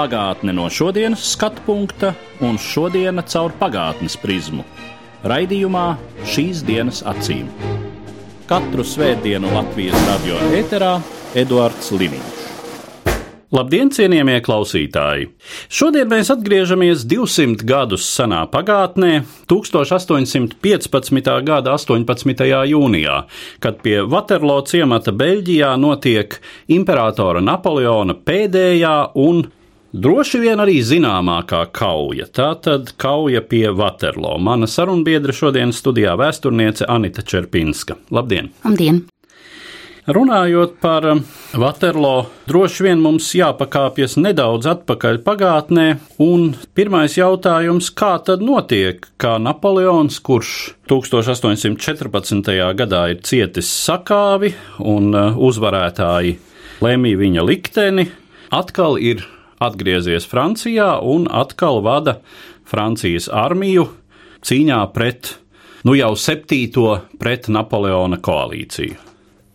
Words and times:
Pagātne 0.00 0.54
no 0.56 0.64
šodienas 0.72 1.20
skatu 1.34 1.60
punkta 1.66 2.14
un 2.40 2.54
šodienas 2.56 3.34
caur 3.34 3.52
pagātnes 3.60 4.14
prizmu. 4.16 4.64
Raidījumā 5.28 5.82
šīs 6.24 6.62
dienas 6.64 7.02
acīm. 7.04 7.50
Katru 8.48 8.80
svētdienu 8.80 9.50
Latvijas 9.52 10.06
radio 10.06 10.38
eterā 10.56 10.94
Eduards 11.36 11.92
Liniņš. 11.92 12.40
Labdien, 13.52 13.92
cienījamie 13.92 14.38
klausītāji! 14.46 15.28
Šodien 15.68 16.08
mēs 16.08 16.32
atgriežamies 16.32 17.04
200 17.10 17.68
gadus 17.68 18.08
senā 18.08 18.46
pagātnē, 18.48 19.26
1815. 19.52 21.32
gada 21.44 21.76
18. 21.76 22.48
jūnijā, 22.72 23.20
kad 23.60 23.84
pie 23.84 24.00
Waterloo 24.08 24.64
ciemata 24.64 25.12
Beļģijā 25.12 25.76
notiek 25.76 26.40
imperatora 26.72 27.44
Napoleona 27.44 28.16
pēdējā 28.16 28.98
un 29.28 29.50
droši 29.92 30.40
vien 30.42 30.60
arī 30.62 30.80
zināmākā 30.86 31.64
kauja. 31.74 32.26
Tā 32.30 32.52
tad 32.62 32.94
kauja 33.00 33.42
pie 33.42 33.68
Waterloo. 33.74 34.38
Mana 34.38 34.68
sarunbiedra 34.70 35.34
šodien 35.34 35.74
studijā 35.74 36.16
vēsturniece 36.20 36.88
Anita 36.88 37.22
Čerpinska. 37.22 37.98
Labdien! 38.10 38.52
Labdien! 38.64 39.06
Runājot 40.10 40.78
par 40.80 41.04
Waterloo, 41.60 42.24
droši 42.48 42.86
vien 42.86 43.02
mums 43.04 43.28
jāpakāpjas 43.36 44.16
nedaudz 44.18 44.66
atpakaļ 44.72 45.20
pagātnē, 45.22 45.84
un 46.24 46.54
pirmais 46.74 47.14
jautājums, 47.14 47.92
kā 47.94 48.14
tad 48.26 48.42
notiek, 48.42 49.04
kā 49.20 49.36
Napoleons, 49.38 50.16
kurš 50.24 50.72
1814. 50.90 52.50
gadā 52.80 53.02
ir 53.12 53.20
cietis 53.22 53.70
sakāvi 53.70 54.54
un 54.80 55.12
uzvarētāji 55.14 56.38
lemj 56.80 57.14
viņa 57.20 57.44
likteni, 57.46 58.08
atkal 58.50 58.98
ir 58.98 59.22
atgriezies 59.60 60.26
Francijā 60.28 60.94
un 61.04 61.28
atkal 61.30 61.82
vada 61.84 62.18
Francijas 62.70 63.28
armiju 63.28 63.86
cīņā 64.46 64.80
pret, 64.94 65.34
nu 65.84 65.96
jau 65.98 66.14
septīto 66.16 66.88
pret 67.20 67.50
Napoleona 67.52 68.20
koalīciju. 68.22 69.09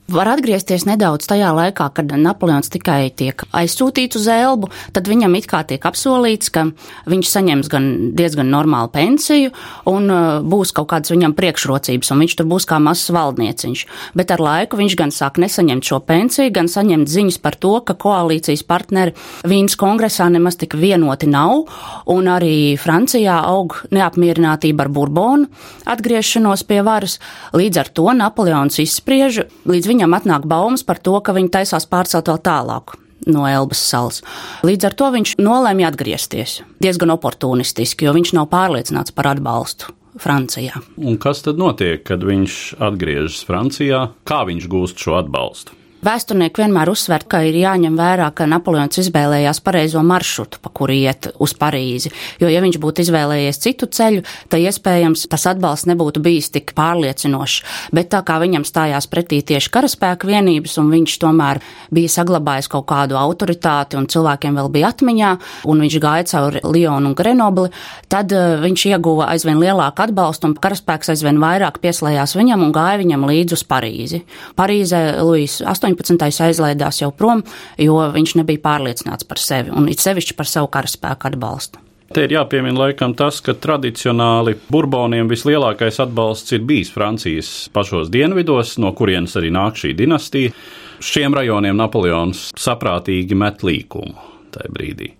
Var 0.06 0.30
atgriezties 0.30 0.84
nedaudz 0.86 1.26
tajā 1.26 1.48
laikā, 1.58 1.88
kad 1.98 2.12
Napoleons 2.14 2.70
tikai 2.70 3.08
tiek 3.18 3.42
aizsūtīts 3.58 4.20
uz 4.20 4.28
Elbu, 4.30 4.68
tad 4.94 5.08
viņam 5.10 5.34
it 5.40 5.48
kā 5.50 5.64
tiek 5.66 5.82
apsolīts, 5.82 6.52
ka 6.54 6.68
viņš 7.10 7.32
saņems 7.32 7.70
gan 7.74 7.88
diezgan 8.14 8.52
normālu 8.54 8.92
pensiju 8.94 9.50
un 9.90 10.06
uh, 10.14 10.46
būs 10.46 10.76
kaut 10.78 10.92
kādas 10.92 11.10
viņam 11.10 11.34
priekšrocības, 11.34 12.12
un 12.14 12.22
viņš 12.22 12.36
tur 12.38 12.50
būs 12.52 12.68
kā 12.70 12.78
mazs 12.78 13.10
valdnieciņš. 13.18 13.82
Bet 14.14 14.34
ar 14.36 14.44
laiku 14.46 14.78
viņš 14.78 14.98
gan 15.00 15.14
sāk 15.16 15.40
nesaņemt 15.42 15.90
šo 15.90 16.00
pensiju, 16.06 16.54
gan 16.54 16.70
saņemt 16.70 17.10
ziņas 17.10 17.42
par 17.42 17.58
to, 17.58 17.74
ka 17.82 17.98
koalīcijas 17.98 18.62
partneri 18.70 19.16
Vīnas 19.42 19.74
kongresā 19.74 20.30
nemaz 20.30 20.60
tik 20.62 20.78
vienoti 20.78 21.32
nav, 21.34 21.66
un 22.06 22.30
arī 22.30 22.78
Francijā 22.78 23.40
aug 23.50 23.80
neapmierinātība 23.90 24.86
ar 24.86 24.94
Burbonu 24.94 25.50
atgriešanos 25.90 26.62
pie 26.70 26.84
varas. 26.86 27.18
Līdz 27.58 27.82
ar 27.82 27.92
to 27.98 28.08
Napoleons 28.22 28.78
izspriež 28.86 29.42
līdz 29.66 29.95
viņam 29.96 30.20
atnāk 30.20 30.46
baumas 30.50 30.84
par 30.86 31.00
to, 31.00 31.16
ka 31.24 31.36
viņi 31.36 31.54
taisās 31.56 31.88
pārcelt 31.88 32.28
vēl 32.32 32.42
tālāk 32.44 32.98
no 33.32 33.46
Elbas 33.50 33.82
salas. 33.82 34.22
Līdz 34.68 34.90
ar 34.90 34.96
to 35.00 35.12
viņš 35.16 35.36
nolēma 35.42 35.88
atgriezties 35.90 36.60
diezgan 36.84 37.14
oportunistiski, 37.16 38.06
jo 38.06 38.16
viņš 38.18 38.36
nav 38.38 38.52
pārliecināts 38.54 39.16
par 39.16 39.34
atbalstu. 39.36 39.96
Francijā. 40.16 40.80
Un 40.96 41.18
kas 41.20 41.42
tad 41.44 41.58
notiek, 41.60 42.00
kad 42.08 42.22
viņš 42.24 42.78
atgriežas 42.80 43.42
Francijā? 43.44 43.98
Kā 44.24 44.46
viņš 44.48 44.70
gūst 44.72 45.02
šo 45.04 45.18
atbalstu? 45.20 45.76
Vēsturnieki 46.06 46.62
vienmēr 46.62 46.90
uzsver, 46.92 47.24
ka 47.26 47.40
ir 47.48 47.56
jāņem 47.58 47.96
vērā, 47.98 48.28
ka 48.38 48.46
Napoleons 48.46 49.00
izvēlējās 49.02 49.58
pareizo 49.66 50.04
maršrutu, 50.06 50.60
pa 50.62 50.70
kuru 50.70 50.94
iet 50.94 51.32
uz 51.42 51.56
Parīzi. 51.58 52.12
Jo, 52.38 52.50
ja 52.52 52.60
viņš 52.62 52.78
būtu 52.84 53.02
izvēlējies 53.02 53.60
citu 53.64 53.88
ceļu, 53.90 54.22
tad 54.52 54.62
iespējams 54.62 55.24
tas 55.32 55.48
atbalsts 55.50 55.88
nebūtu 55.90 56.22
bijis 56.22 56.52
tik 56.54 56.76
pārliecinošs. 56.78 57.64
Bet 57.98 58.12
tā 58.14 58.20
kā 58.28 58.38
viņam 58.44 58.68
stājās 58.70 59.08
pretī 59.10 59.40
tieši 59.50 59.72
karaspēka 59.74 60.30
vienības, 60.30 60.76
un 60.84 60.92
viņš 60.94 61.16
tomēr 61.24 61.62
bija 61.96 62.14
saglabājis 62.20 62.70
kaut 62.76 62.86
kādu 62.92 63.18
autoritāti, 63.18 63.98
un 63.98 64.06
cilvēkiem 64.06 64.62
vēl 64.62 64.70
bija 64.78 64.94
atmiņā, 64.94 65.34
un 65.66 65.84
viņš 65.88 65.98
gāja 66.06 66.30
cauri 66.36 66.62
Lionu 66.70 67.16
un 67.16 67.18
Grenobli, 67.18 67.74
tad 68.14 68.30
viņš 68.62 68.86
ieguva 68.92 69.32
aizvien 69.34 69.58
lielāku 69.58 70.06
atbalstu, 70.06 70.52
un 70.52 70.56
karaspēks 70.62 71.16
aizvien 71.16 71.42
vairāk 71.42 71.82
pieslējās 71.82 72.38
viņam 72.38 72.70
un 72.70 72.78
gāja 72.78 73.02
viņam 73.02 73.26
līdzi 73.32 73.58
uz 73.58 73.66
Parīzi. 73.74 74.22
Parīzē 74.54 75.04
Luis 75.26 75.64
18. 75.66 75.95
18. 75.96 76.44
aizlaidās 76.50 77.02
jau 77.02 77.12
prom, 77.16 77.44
jo 77.82 77.98
viņš 78.16 78.38
nebija 78.42 78.64
pārliecināts 78.64 79.28
par 79.28 79.42
sevi 79.42 79.74
un 79.76 79.90
it 79.92 80.04
sevišķi 80.04 80.38
par 80.38 80.50
savu 80.50 80.72
karaspēku 80.74 81.32
atbalstu. 81.32 81.82
Te 82.14 82.28
ir 82.28 82.36
jāpiemina 82.36 82.78
laikam 82.84 83.16
tas, 83.18 83.40
ka 83.42 83.56
tradicionāli 83.58 84.54
Burboniem 84.70 85.28
vislielākais 85.32 85.98
atbalsts 86.04 86.54
ir 86.54 86.62
bijis 86.68 86.94
Francijas 86.94 87.50
pašos 87.74 88.12
dienvidos, 88.14 88.78
no 88.78 88.94
kurienes 88.94 89.34
arī 89.40 89.50
nāk 89.56 89.82
šī 89.82 89.96
dinastija. 89.98 90.54
Šiem 91.02 91.34
rajoniem 91.36 91.76
Napoleons 91.76 92.52
saprātīgi 92.62 93.36
met 93.36 93.66
līkumu 93.66 94.14
tajā 94.54 94.72
brīdī. 94.72 95.12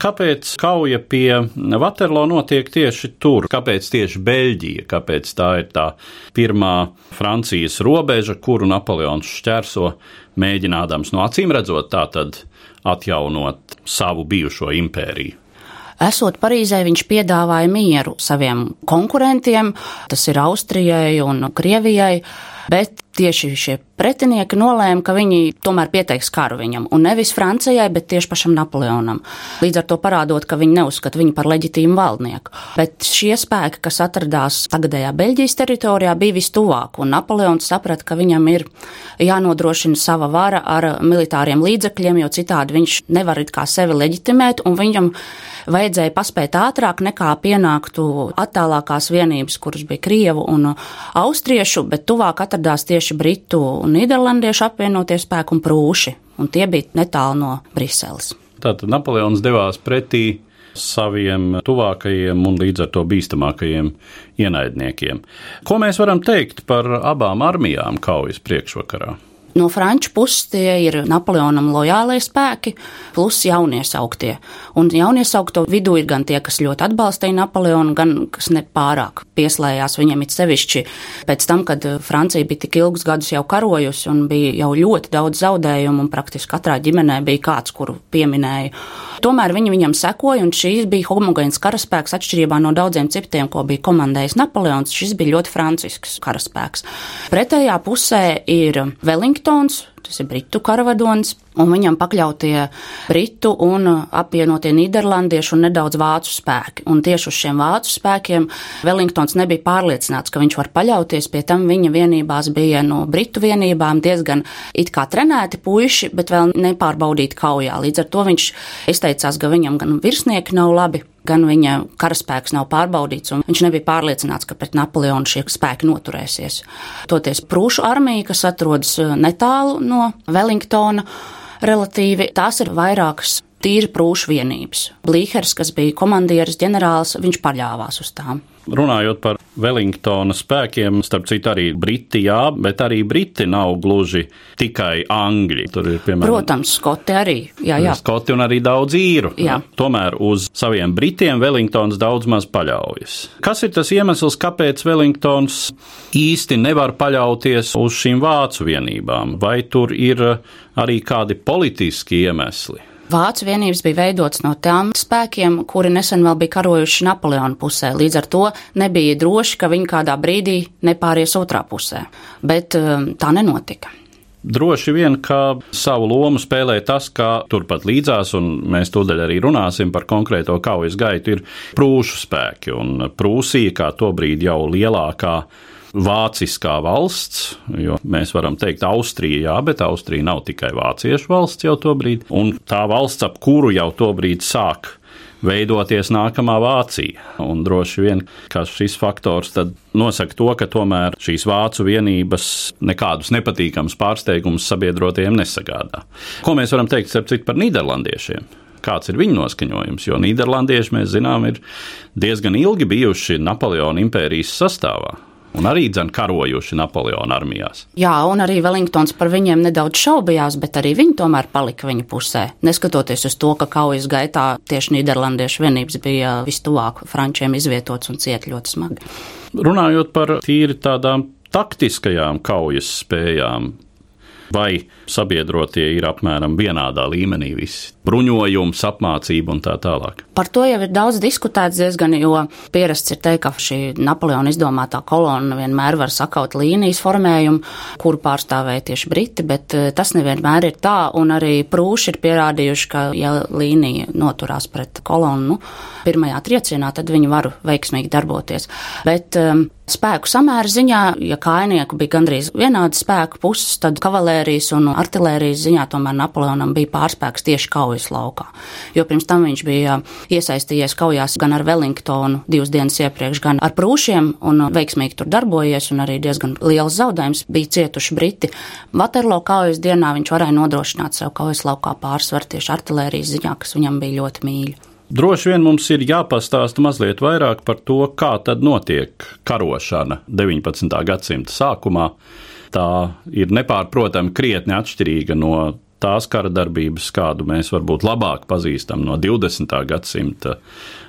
Kāpēc 0.00 0.48
kauja 0.56 0.96
pie 1.04 1.42
Waterloo 1.52 2.24
notiek 2.30 2.68
tieši 2.72 3.12
tur? 3.20 3.48
Kāpēc 3.52 3.90
tieši 3.92 4.22
Beļģija? 4.24 4.86
Kāpēc 4.88 5.34
tā 5.36 5.50
ir 5.60 5.68
tā 5.74 5.90
pirmā 6.36 6.92
Francijas 7.12 7.80
robeža, 7.84 8.38
kuru 8.40 8.68
Napoleons 8.70 9.28
šķērso, 9.28 9.92
mēģinādams 10.40 11.12
no 11.12 11.26
acīm 11.26 11.52
redzot, 11.52 11.90
tā 11.92 12.06
tad 12.14 12.40
atjaunot 12.88 13.76
savu 13.84 14.24
bijušo 14.28 14.72
impēriju? 14.80 15.38
Esot 16.02 16.40
Parīzē, 16.42 16.80
viņš 16.86 17.04
piedāvāja 17.06 17.68
mieru 17.70 18.16
saviem 18.18 18.64
konkurentiem, 18.88 19.70
tas 20.10 20.24
ir 20.32 20.40
Austrijai 20.42 21.20
un 21.22 21.44
Krievijai, 21.54 22.22
bet 22.72 23.01
tieši 23.16 23.52
šie 23.58 23.76
pretinieki 24.00 24.56
nolēma, 24.58 25.02
ka 25.04 25.14
viņi 25.14 25.54
tomēr 25.62 25.90
pieteiks 25.92 26.30
karu 26.34 26.58
viņam, 26.58 26.88
un 26.94 27.04
nevis 27.06 27.30
Francijai, 27.36 27.86
bet 27.92 28.08
tieši 28.10 28.30
pašam 28.30 28.54
Napoleonam. 28.56 29.20
Līdz 29.62 29.82
ar 29.82 29.86
to 29.90 29.98
parādot, 30.02 30.46
ka 30.48 30.58
viņi 30.58 30.78
neuzskata 30.80 31.20
viņu 31.20 31.34
par 31.36 31.46
leģitīmu 31.52 31.94
valdnieku. 31.98 32.54
Bet 32.78 33.06
šie 33.06 33.36
spēki, 33.38 33.82
kas 33.84 34.00
atradās 34.02 34.64
tagadējā 34.72 35.12
Beļģijas 35.18 35.58
teritorijā, 35.60 36.16
bija 36.18 36.36
vistuvāk, 36.38 36.98
un 37.02 37.12
Napoleons 37.14 37.68
saprata, 37.68 38.06
ka 38.08 38.18
viņam 38.18 38.48
ir 38.50 38.66
jānodrošina 39.22 39.98
sava 40.00 40.30
vara 40.32 40.64
ar 40.64 40.88
militāriem 41.04 41.62
līdzekļiem, 41.62 42.22
jo 42.24 42.32
citādi 42.32 42.78
viņš 42.80 42.98
nevar 43.12 43.42
it 43.44 43.54
kā 43.54 43.68
sevi 43.70 43.98
leģitimēt, 44.02 44.64
un 44.66 44.78
viņam 44.78 45.12
vajadzēja 45.70 46.10
paspēt 46.16 46.56
ātrāk 46.58 47.04
nekā 47.06 47.30
pienāktu 47.44 48.32
attālākās 48.40 49.12
vienības, 49.14 49.60
kuras 49.62 49.86
bija 49.86 50.02
Krievu 50.02 50.42
un 50.50 50.72
Austriešu, 50.72 51.84
bet 51.86 52.06
tuvāk 52.10 52.42
atradās 52.42 52.82
tieši 52.88 53.01
Britu 53.18 53.60
un 53.82 53.96
Nīderlandiešu 53.96 54.66
apvienotie 54.68 55.18
spēki 55.20 55.56
un 55.56 55.62
prūši, 55.64 56.14
un 56.38 56.50
tie 56.52 56.68
bija 56.70 57.02
netālu 57.02 57.38
no 57.40 57.52
Briseles. 57.74 58.32
Tātad 58.62 58.86
Napoleons 58.90 59.42
devās 59.42 59.80
pretī 59.82 60.38
saviem 60.78 61.58
tuvākajiem 61.66 62.46
un 62.48 62.56
līdz 62.60 62.86
ar 62.86 62.92
to 62.94 63.02
bīstamākajiem 63.08 63.90
ienaidniekiem. 64.40 65.20
Ko 65.68 65.80
mēs 65.82 65.98
varam 66.00 66.22
teikt 66.24 66.64
par 66.68 66.88
abām 67.02 67.44
armijām 67.44 67.98
kaujas 68.00 68.40
priekšvakarā? 68.40 69.16
No 69.52 69.66
franču 69.68 70.14
puses 70.16 70.46
tie 70.48 70.78
ir 70.80 71.02
Napoleonam 71.04 71.66
lojālie 71.74 72.16
spēki, 72.24 72.72
plus 73.12 73.42
jauniesauktie. 73.44 74.38
Un 74.80 74.88
jauniesaukto 74.88 75.66
vidū 75.68 75.98
ir 76.00 76.06
gan 76.08 76.24
tie, 76.24 76.38
kas 76.40 76.56
ļoti 76.64 76.86
atbalstīja 76.86 77.36
Napoleonu, 77.36 77.92
gan 77.92 78.14
kas 78.32 78.48
nepārāk 78.54 79.26
pieslējās 79.36 79.98
viņam 80.00 80.24
it 80.24 80.32
sevišķi 80.32 80.84
pēc 81.28 81.44
tam, 81.48 81.66
kad 81.68 81.84
Francija 82.00 82.48
bija 82.48 82.64
tik 82.64 82.78
ilgus 82.80 83.04
gadus 83.04 83.28
jau 83.34 83.42
karojusi 83.44 84.08
un 84.08 84.24
bija 84.30 84.54
jau 84.62 84.70
ļoti 84.78 85.12
daudz 85.12 85.44
zaudējumu, 85.44 86.06
un 86.06 86.08
praktiski 86.12 86.54
katrā 86.54 86.78
ģimenē 86.80 87.20
bija 87.26 87.44
kāds, 87.50 87.76
kuru 87.76 87.98
pieminēja. 88.14 88.72
Tomēr 89.22 89.52
viņi 89.54 89.74
viņam 89.74 89.92
sekoja, 89.94 90.42
un 90.42 90.54
šīs 90.56 90.88
bija 90.90 91.10
homogēns 91.12 91.60
karaspēks 91.62 92.16
atšķirībā 92.16 92.56
no 92.64 92.72
daudziem 92.72 93.12
citiem, 93.12 93.52
ko 93.52 93.66
bija 93.68 93.84
komandējis 93.84 94.38
Napoleons. 94.40 94.96
Šis 94.96 95.12
bija 95.18 95.36
ļoti 95.36 95.52
francisks 95.52 96.16
karaspēks. 96.24 96.82
Pretējā 97.30 97.76
pusē 97.84 98.24
ir 98.50 98.80
Wellington 99.04 99.41
Wellingtons, 99.42 99.86
tas 100.06 100.20
ir 100.22 100.26
britu 100.30 100.60
karavadons, 100.62 101.32
un 101.58 101.70
viņam 101.72 101.96
pakļautie 101.98 102.68
britu 103.08 103.50
un 103.58 103.88
apvienotie 103.90 104.70
nīderlandiešu 104.76 105.56
un 105.56 105.64
nedaudz 105.66 105.98
vācu 105.98 106.30
spēki. 106.30 106.84
Un 106.86 107.02
tieši 107.02 107.28
uz 107.28 107.38
šiem 107.40 107.58
vācu 107.58 107.90
spēkiem 107.90 108.46
Wellingtons 108.86 109.34
nebija 109.34 109.64
pārliecināts, 109.66 110.30
ka 110.30 110.38
viņš 110.38 110.58
var 110.60 110.70
paļauties, 110.78 111.26
pie 111.32 111.42
tam 111.42 111.66
viņa 111.66 111.90
vienībās 111.90 112.52
bija 112.54 112.84
no 112.86 113.02
britu 113.10 113.42
vienībām 113.42 114.02
diezgan 114.04 114.44
it 114.78 114.94
kā 114.94 115.08
trenēti 115.10 115.58
puiši, 115.58 116.12
bet 116.14 116.30
vēl 116.30 116.54
nepārbaudīti 116.54 117.38
kaujā. 117.42 117.80
Līdz 117.82 118.04
ar 118.04 118.12
to 118.14 118.26
viņš 118.30 118.52
izteicās, 118.94 119.42
ka 119.42 119.50
viņam 119.50 119.82
gan 119.82 119.98
virsnieki 120.04 120.54
nav 120.54 120.70
labi, 120.76 121.02
gan 121.28 121.46
viņa 121.48 121.76
karaspēks 122.00 122.54
nav 122.56 122.68
pārbaudīts, 122.72 123.34
un 123.34 123.44
viņš 123.46 123.64
nebija 123.66 123.86
pārliecināts, 123.86 124.48
ka 124.48 124.56
pret 124.58 124.76
Napoleonu 124.78 125.28
šie 125.28 125.44
spēki 125.50 125.88
noturēsies. 125.88 126.62
Toties 127.10 127.42
Prūšu 127.48 127.86
armija, 127.86 128.28
kas 128.32 128.44
atrodas 128.48 128.96
eh, 129.02 129.14
netālu 129.18 129.78
no 129.84 130.12
Wellingtona, 130.26 131.06
relatīvi 131.62 132.32
tās 132.34 132.60
ir 132.64 132.72
vairākas 132.74 133.40
tīri 133.62 133.90
prūšu 133.94 134.32
vienības. 134.32 134.88
Blīhers, 135.06 135.54
kas 135.58 135.70
bija 135.76 135.94
komandieris 135.98 136.58
ģenerālis, 136.60 137.18
viņš 137.22 137.38
paļāvās 137.44 138.02
uz 138.02 138.10
tām. 138.16 138.42
Runājot 138.62 139.18
par 139.18 139.38
Wellingtona 139.58 140.34
spēkiem, 140.36 141.00
starp 141.02 141.26
citu, 141.26 141.50
arī 141.50 141.64
Briti, 141.74 142.20
jā, 142.28 142.52
bet 142.54 142.80
arī 142.84 143.00
Briti 143.08 143.46
nav 143.50 143.74
gluži 143.82 144.22
tikai 144.60 145.02
angļi. 145.10 145.64
Tur 145.74 145.88
ir, 145.90 145.98
piemēram, 146.04 146.30
Protams, 146.30 146.76
Skoti 146.78 147.16
arī. 147.18 147.36
Jā, 147.66 147.80
jā. 147.82 147.96
Skoti 147.98 148.36
un 148.36 148.44
arī 148.46 148.60
daudz 148.62 148.94
īru. 148.98 149.32
Jā. 149.42 149.58
Tomēr 149.78 150.14
uz 150.22 150.46
saviem 150.54 150.94
Britiem 150.94 151.42
Wellingtons 151.42 151.98
daudz 152.00 152.30
maz 152.30 152.46
paļaujas. 152.46 153.16
Kas 153.42 153.64
ir 153.66 153.74
tas 153.74 153.90
iemesls, 153.94 154.38
kāpēc 154.40 154.84
Wellingtons 154.86 155.58
īsti 156.18 156.60
nevar 156.62 156.94
paļauties 157.00 157.74
uz 157.82 157.98
šīm 157.98 158.22
vācu 158.22 158.70
vienībām? 158.70 159.36
Vai 159.42 159.58
tur 159.66 159.90
ir 159.96 160.22
arī 160.78 161.02
kādi 161.02 161.34
politiski 161.34 162.22
iemesli? 162.28 162.91
Vācu 163.10 163.46
vienības 163.48 163.82
bija 163.84 163.98
veidotas 163.98 164.44
no 164.44 164.52
tām 164.62 164.92
spēkiem, 164.96 165.62
kuri 165.68 165.90
nesen 165.92 166.22
vēl 166.24 166.36
bija 166.40 166.54
karojuši 166.58 167.08
Napoleona 167.08 167.58
pusē. 167.58 167.92
Līdz 167.98 168.20
ar 168.20 168.28
to 168.30 168.44
nebija 168.78 169.16
droši, 169.20 169.58
ka 169.60 169.70
viņi 169.72 169.88
kādā 169.90 170.14
brīdī 170.20 170.60
nepāries 170.86 171.34
otrā 171.40 171.64
pusē. 171.68 172.06
Bet 172.46 172.78
um, 172.78 173.10
tā 173.18 173.32
nenotika. 173.34 173.90
Droši 174.42 174.92
vien, 174.94 175.20
ka 175.22 175.54
savu 175.70 176.08
lomu 176.10 176.40
spēlē 176.42 176.80
tas, 176.86 177.06
ka 177.14 177.44
turpat 177.50 177.84
līdzās, 177.86 178.32
un 178.34 178.48
mēs 178.74 178.90
tūdaļ 178.90 179.20
arī 179.28 179.36
runāsim 179.44 179.92
par 179.94 180.06
konkrēto 180.10 180.56
kaujas 180.62 180.96
gaitu, 180.98 181.36
ir 181.36 181.44
prūšu 181.78 182.24
spēki. 182.24 182.72
Un 182.74 183.06
Prūsija, 183.14 183.74
kā 183.78 183.92
tobrīd 183.98 184.42
jau 184.42 184.64
lielākā 184.72 185.36
vāciskā 185.92 186.78
valsts, 186.84 187.52
jo 187.76 187.98
mēs 188.08 188.32
varam 188.36 188.56
teikt, 188.60 188.84
Austrija, 188.88 189.42
jā, 189.50 189.58
bet 189.64 189.84
Austrija 189.84 190.24
nav 190.24 190.42
tikai 190.48 190.72
vāciešu 190.76 191.30
valsts 191.32 191.68
jau 191.68 191.76
tobrīd, 191.80 192.24
un 192.32 192.54
tā 192.68 192.84
valsts, 192.90 193.24
ap 193.26 193.38
kuru 193.42 193.72
jau 193.74 193.90
tobrīd 193.96 194.44
sāk 194.46 194.94
veidoties 195.42 196.10
nākamā 196.14 196.56
Vācija. 196.62 197.22
Un 197.42 197.64
droši 197.66 198.04
vien, 198.04 198.22
šis 198.52 198.94
faktors 198.98 199.56
nosaka 199.98 200.38
to, 200.38 200.48
ka 200.58 200.68
tomēr 200.70 201.18
šīs 201.22 201.46
vācu 201.50 201.86
vienības 201.88 202.46
nekādus 202.84 203.32
nepatīkamus 203.34 203.98
pārsteigumus 203.98 204.68
sabiedrotiem 204.70 205.34
nesagādā. 205.38 206.04
Ko 206.46 206.54
mēs 206.58 206.74
varam 206.74 206.90
teikt 206.90 207.12
citu, 207.12 207.42
par 207.46 207.58
Nīderlandiešiem? 207.58 208.46
Kāds 208.82 209.12
ir 209.12 209.18
viņu 209.18 209.36
noskaņojums? 209.38 210.06
Jo 210.08 210.22
Nīderlandieši, 210.22 210.94
mēs 210.94 211.12
zinām, 211.14 211.46
ir 211.50 211.60
diezgan 212.18 212.56
ilgi 212.58 212.88
bijuši 212.90 213.38
Napoleona 213.42 214.02
impērijas 214.02 214.54
sastāvā 214.62 215.18
un 215.58 215.68
arī 215.68 215.88
dzen 215.92 216.10
karojuši 216.14 216.78
Napoleona 216.78 217.36
armijās. 217.38 217.86
Jā, 217.98 218.14
un 218.28 218.42
arī 218.44 218.60
Wellingtons 218.64 219.14
par 219.18 219.30
viņiem 219.32 219.64
nedaudz 219.66 220.00
šaubījās, 220.00 220.58
bet 220.62 220.78
arī 220.80 220.94
viņi 220.98 221.16
tomēr 221.20 221.50
palika 221.52 221.88
viņa 221.90 222.06
pusē. 222.08 222.46
Neskatoties 222.66 223.26
uz 223.28 223.36
to, 223.40 223.52
ka 223.60 223.68
kaujas 223.70 224.08
gaitā 224.10 224.46
tieši 224.70 224.96
Nīderlandiešu 224.98 225.66
vienības 225.66 226.00
bija 226.02 226.34
vistuvāk 226.46 227.04
frančiem 227.10 227.56
izvietots 227.58 228.12
un 228.12 228.20
ciet 228.22 228.48
ļoti 228.50 228.76
smagi. 228.76 229.12
Runājot 229.52 230.12
par 230.16 230.38
tīri 230.44 230.78
tādām 230.80 231.28
taktiskajām 231.52 232.40
kaujas 232.44 232.88
spējām, 233.02 233.72
vai 234.52 234.84
sabiedrotie 235.10 235.88
ir 235.96 236.06
apmēram 236.08 236.56
vienādā 236.58 237.06
līmenī 237.10 237.52
visi- 237.56 237.92
bruņojums, 238.06 238.82
apmācība 238.88 239.54
un 239.54 239.60
tā 239.60 239.76
tālāk. 239.78 240.24
Par 240.34 240.48
to 240.48 240.64
jau 240.66 240.80
ir 240.82 240.88
daudz 240.88 241.20
diskutēts 241.20 241.78
diezgan, 241.78 242.18
jo 242.18 242.48
pierasts 242.72 243.12
ir 243.12 243.18
teikt, 243.18 243.42
ka 243.42 243.50
šī 243.50 243.96
Napoleona 243.98 244.50
izdomātā 244.50 245.02
kolona 245.04 245.56
vienmēr 245.56 245.96
var 245.96 246.08
sakaut 246.08 246.54
līnijas 246.54 247.00
formējumu, 247.00 247.62
kuru 247.98 248.18
pārstāvēja 248.18 248.84
tieši 248.90 249.08
Briti, 249.08 249.42
bet 249.42 249.74
eh, 249.74 249.90
tas 249.92 250.12
nevienmēr 250.12 250.64
ir 250.64 250.72
tā, 250.72 251.14
un 251.14 251.28
arī 251.28 251.64
prūši 251.64 252.08
ir 252.08 252.18
pierādījuši, 252.22 252.88
ka 252.88 253.12
ja 253.14 253.46
līnija 253.50 254.12
noturās 254.14 254.66
pret 254.66 255.00
kolonu 255.02 255.42
nu, 255.42 255.58
pirmajā 256.04 256.42
triecienā, 256.42 256.92
tad 256.94 257.10
viņi 257.12 257.30
var 257.30 257.52
veiksmīgi 257.66 258.10
darboties. 258.12 258.68
Bet, 259.04 259.36
um, 259.36 259.68
Spēku 259.90 260.30
samēra 260.30 260.70
ziņā, 260.70 260.98
ja 261.26 261.36
kainieku 261.42 261.96
bija 261.98 262.12
gandrīz 262.14 262.52
vienādi 262.54 262.94
spēku 262.94 263.40
puses, 263.42 263.80
tad 263.82 263.98
kavalērijas 264.02 264.68
un 264.76 264.86
artilērijas 264.92 265.64
ziņā 265.64 265.88
tomēr 265.90 266.14
Napoleonam 266.20 266.70
bija 266.76 266.86
pārspēks 266.92 267.42
tieši 267.48 267.70
kaujas 267.72 268.06
laukā. 268.14 268.46
Jo 268.94 269.02
pirms 269.08 269.26
tam 269.26 269.42
viņš 269.48 269.64
bija 269.66 269.96
iesaistījies 270.30 270.94
kaujās 271.00 271.34
gan 271.42 271.56
ar 271.56 271.66
Wellingtonu 271.66 272.44
divas 272.46 272.70
dienas 272.70 273.00
iepriekš, 273.02 273.42
gan 273.42 273.58
ar 273.58 273.74
prūšiem 273.74 274.30
un 274.38 274.62
veiksmīgi 274.70 275.18
tur 275.18 275.32
darbojies 275.34 275.90
un 275.90 276.06
arī 276.06 276.20
diezgan 276.22 276.54
liels 276.62 277.00
zaudējums 277.00 277.48
bija 277.50 277.74
cietuši 277.80 278.20
Briti. 278.20 278.52
Vaterlo 278.94 279.42
kaujas 279.42 279.82
dienā 279.82 280.14
viņš 280.14 280.30
varēja 280.36 280.58
nodrošināt 280.62 281.18
sev 281.18 281.34
kaujas 281.34 281.66
laukā 281.66 281.98
pārsvaru 281.98 282.54
tieši 282.54 282.74
artilērijas 282.78 283.34
ziņā, 283.34 283.58
kas 283.58 283.74
viņam 283.74 283.98
bija 283.98 284.22
ļoti 284.22 284.46
mīļa. 284.46 284.91
Droši 285.12 285.50
vien 285.50 285.60
mums 285.60 285.84
ir 285.92 286.06
jāpastāsta 286.08 286.80
mazliet 286.80 287.18
vairāk 287.20 287.66
par 287.68 287.82
to, 287.84 287.98
kā 288.16 288.30
tad 288.46 288.62
notiek 288.64 289.26
karošana 289.44 290.22
19. 290.24 290.88
gadsimta 291.04 291.52
sākumā. 291.52 292.06
Tā 292.72 292.84
ir 293.36 293.52
nepārprotami 293.52 294.32
krietni 294.32 294.72
atšķirīga 294.72 295.36
no 295.36 295.52
tās 296.00 296.24
kara 296.32 296.48
darbības, 296.48 297.10
kādu 297.12 297.44
mēs 297.44 297.74
varbūt 297.74 298.06
labāk 298.08 298.46
pazīstam 298.48 299.04
no 299.04 299.18
20. 299.20 299.76
gadsimta, 299.90 300.56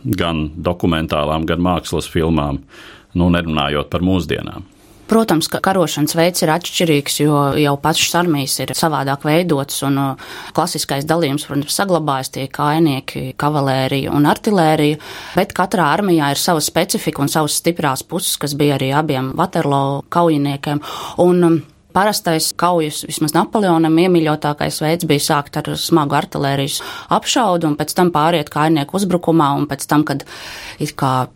gan 0.04 0.50
dokumentālām, 0.68 1.48
gan 1.48 1.64
mākslas 1.64 2.12
filmām, 2.12 2.60
nu 3.16 3.32
nerunājot 3.32 3.88
par 3.94 4.04
mūsdienām. 4.04 4.68
Protams, 5.14 5.46
ka 5.46 5.60
karošanas 5.62 6.16
veids 6.18 6.42
ir 6.42 6.50
atšķirīgs, 6.50 7.20
jo 7.22 7.42
jau 7.62 7.74
pašas 7.78 8.16
armijas 8.18 8.56
ir 8.64 8.72
savādāk 8.74 9.28
veidotas, 9.28 9.84
un 9.86 10.00
uh, 10.02 10.32
klasiskais 10.58 11.06
dalījums, 11.06 11.46
protams, 11.46 11.76
saglabājas 11.78 12.34
tie 12.34 12.48
kainieki, 12.50 13.36
kavalērija 13.38 14.10
un 14.10 14.26
artilērija, 14.32 14.98
bet 15.38 15.54
katrā 15.54 15.92
armijā 16.00 16.32
ir 16.34 16.42
sava 16.42 16.64
specifika 16.66 17.22
un 17.22 17.30
savas 17.30 17.60
stiprās 17.62 18.02
puses, 18.10 18.40
kas 18.42 18.58
bija 18.58 18.80
arī 18.80 18.90
abiem 18.98 19.30
Waterloo 19.38 20.02
kaujiniekiem. 20.18 20.82
Un, 21.22 21.46
um, 21.46 21.62
Parastais 21.94 22.50
kaujas, 22.58 23.04
vismaz 23.06 23.36
Napoleonam, 23.36 23.98
iemīļotākais 24.02 24.80
veids 24.82 25.06
bija 25.10 25.22
sākt 25.22 25.60
ar 25.60 25.68
smagu 25.78 26.18
artilērijas 26.18 26.80
apšaudu 27.14 27.70
un 27.70 27.76
pēc 27.78 27.94
tam 27.94 28.10
pāriet 28.14 28.50
kainieku 28.54 28.98
uzbrukumā, 28.98 29.52
un 29.60 29.68
pēc 29.70 29.86
tam, 29.90 30.02
kad 30.08 30.26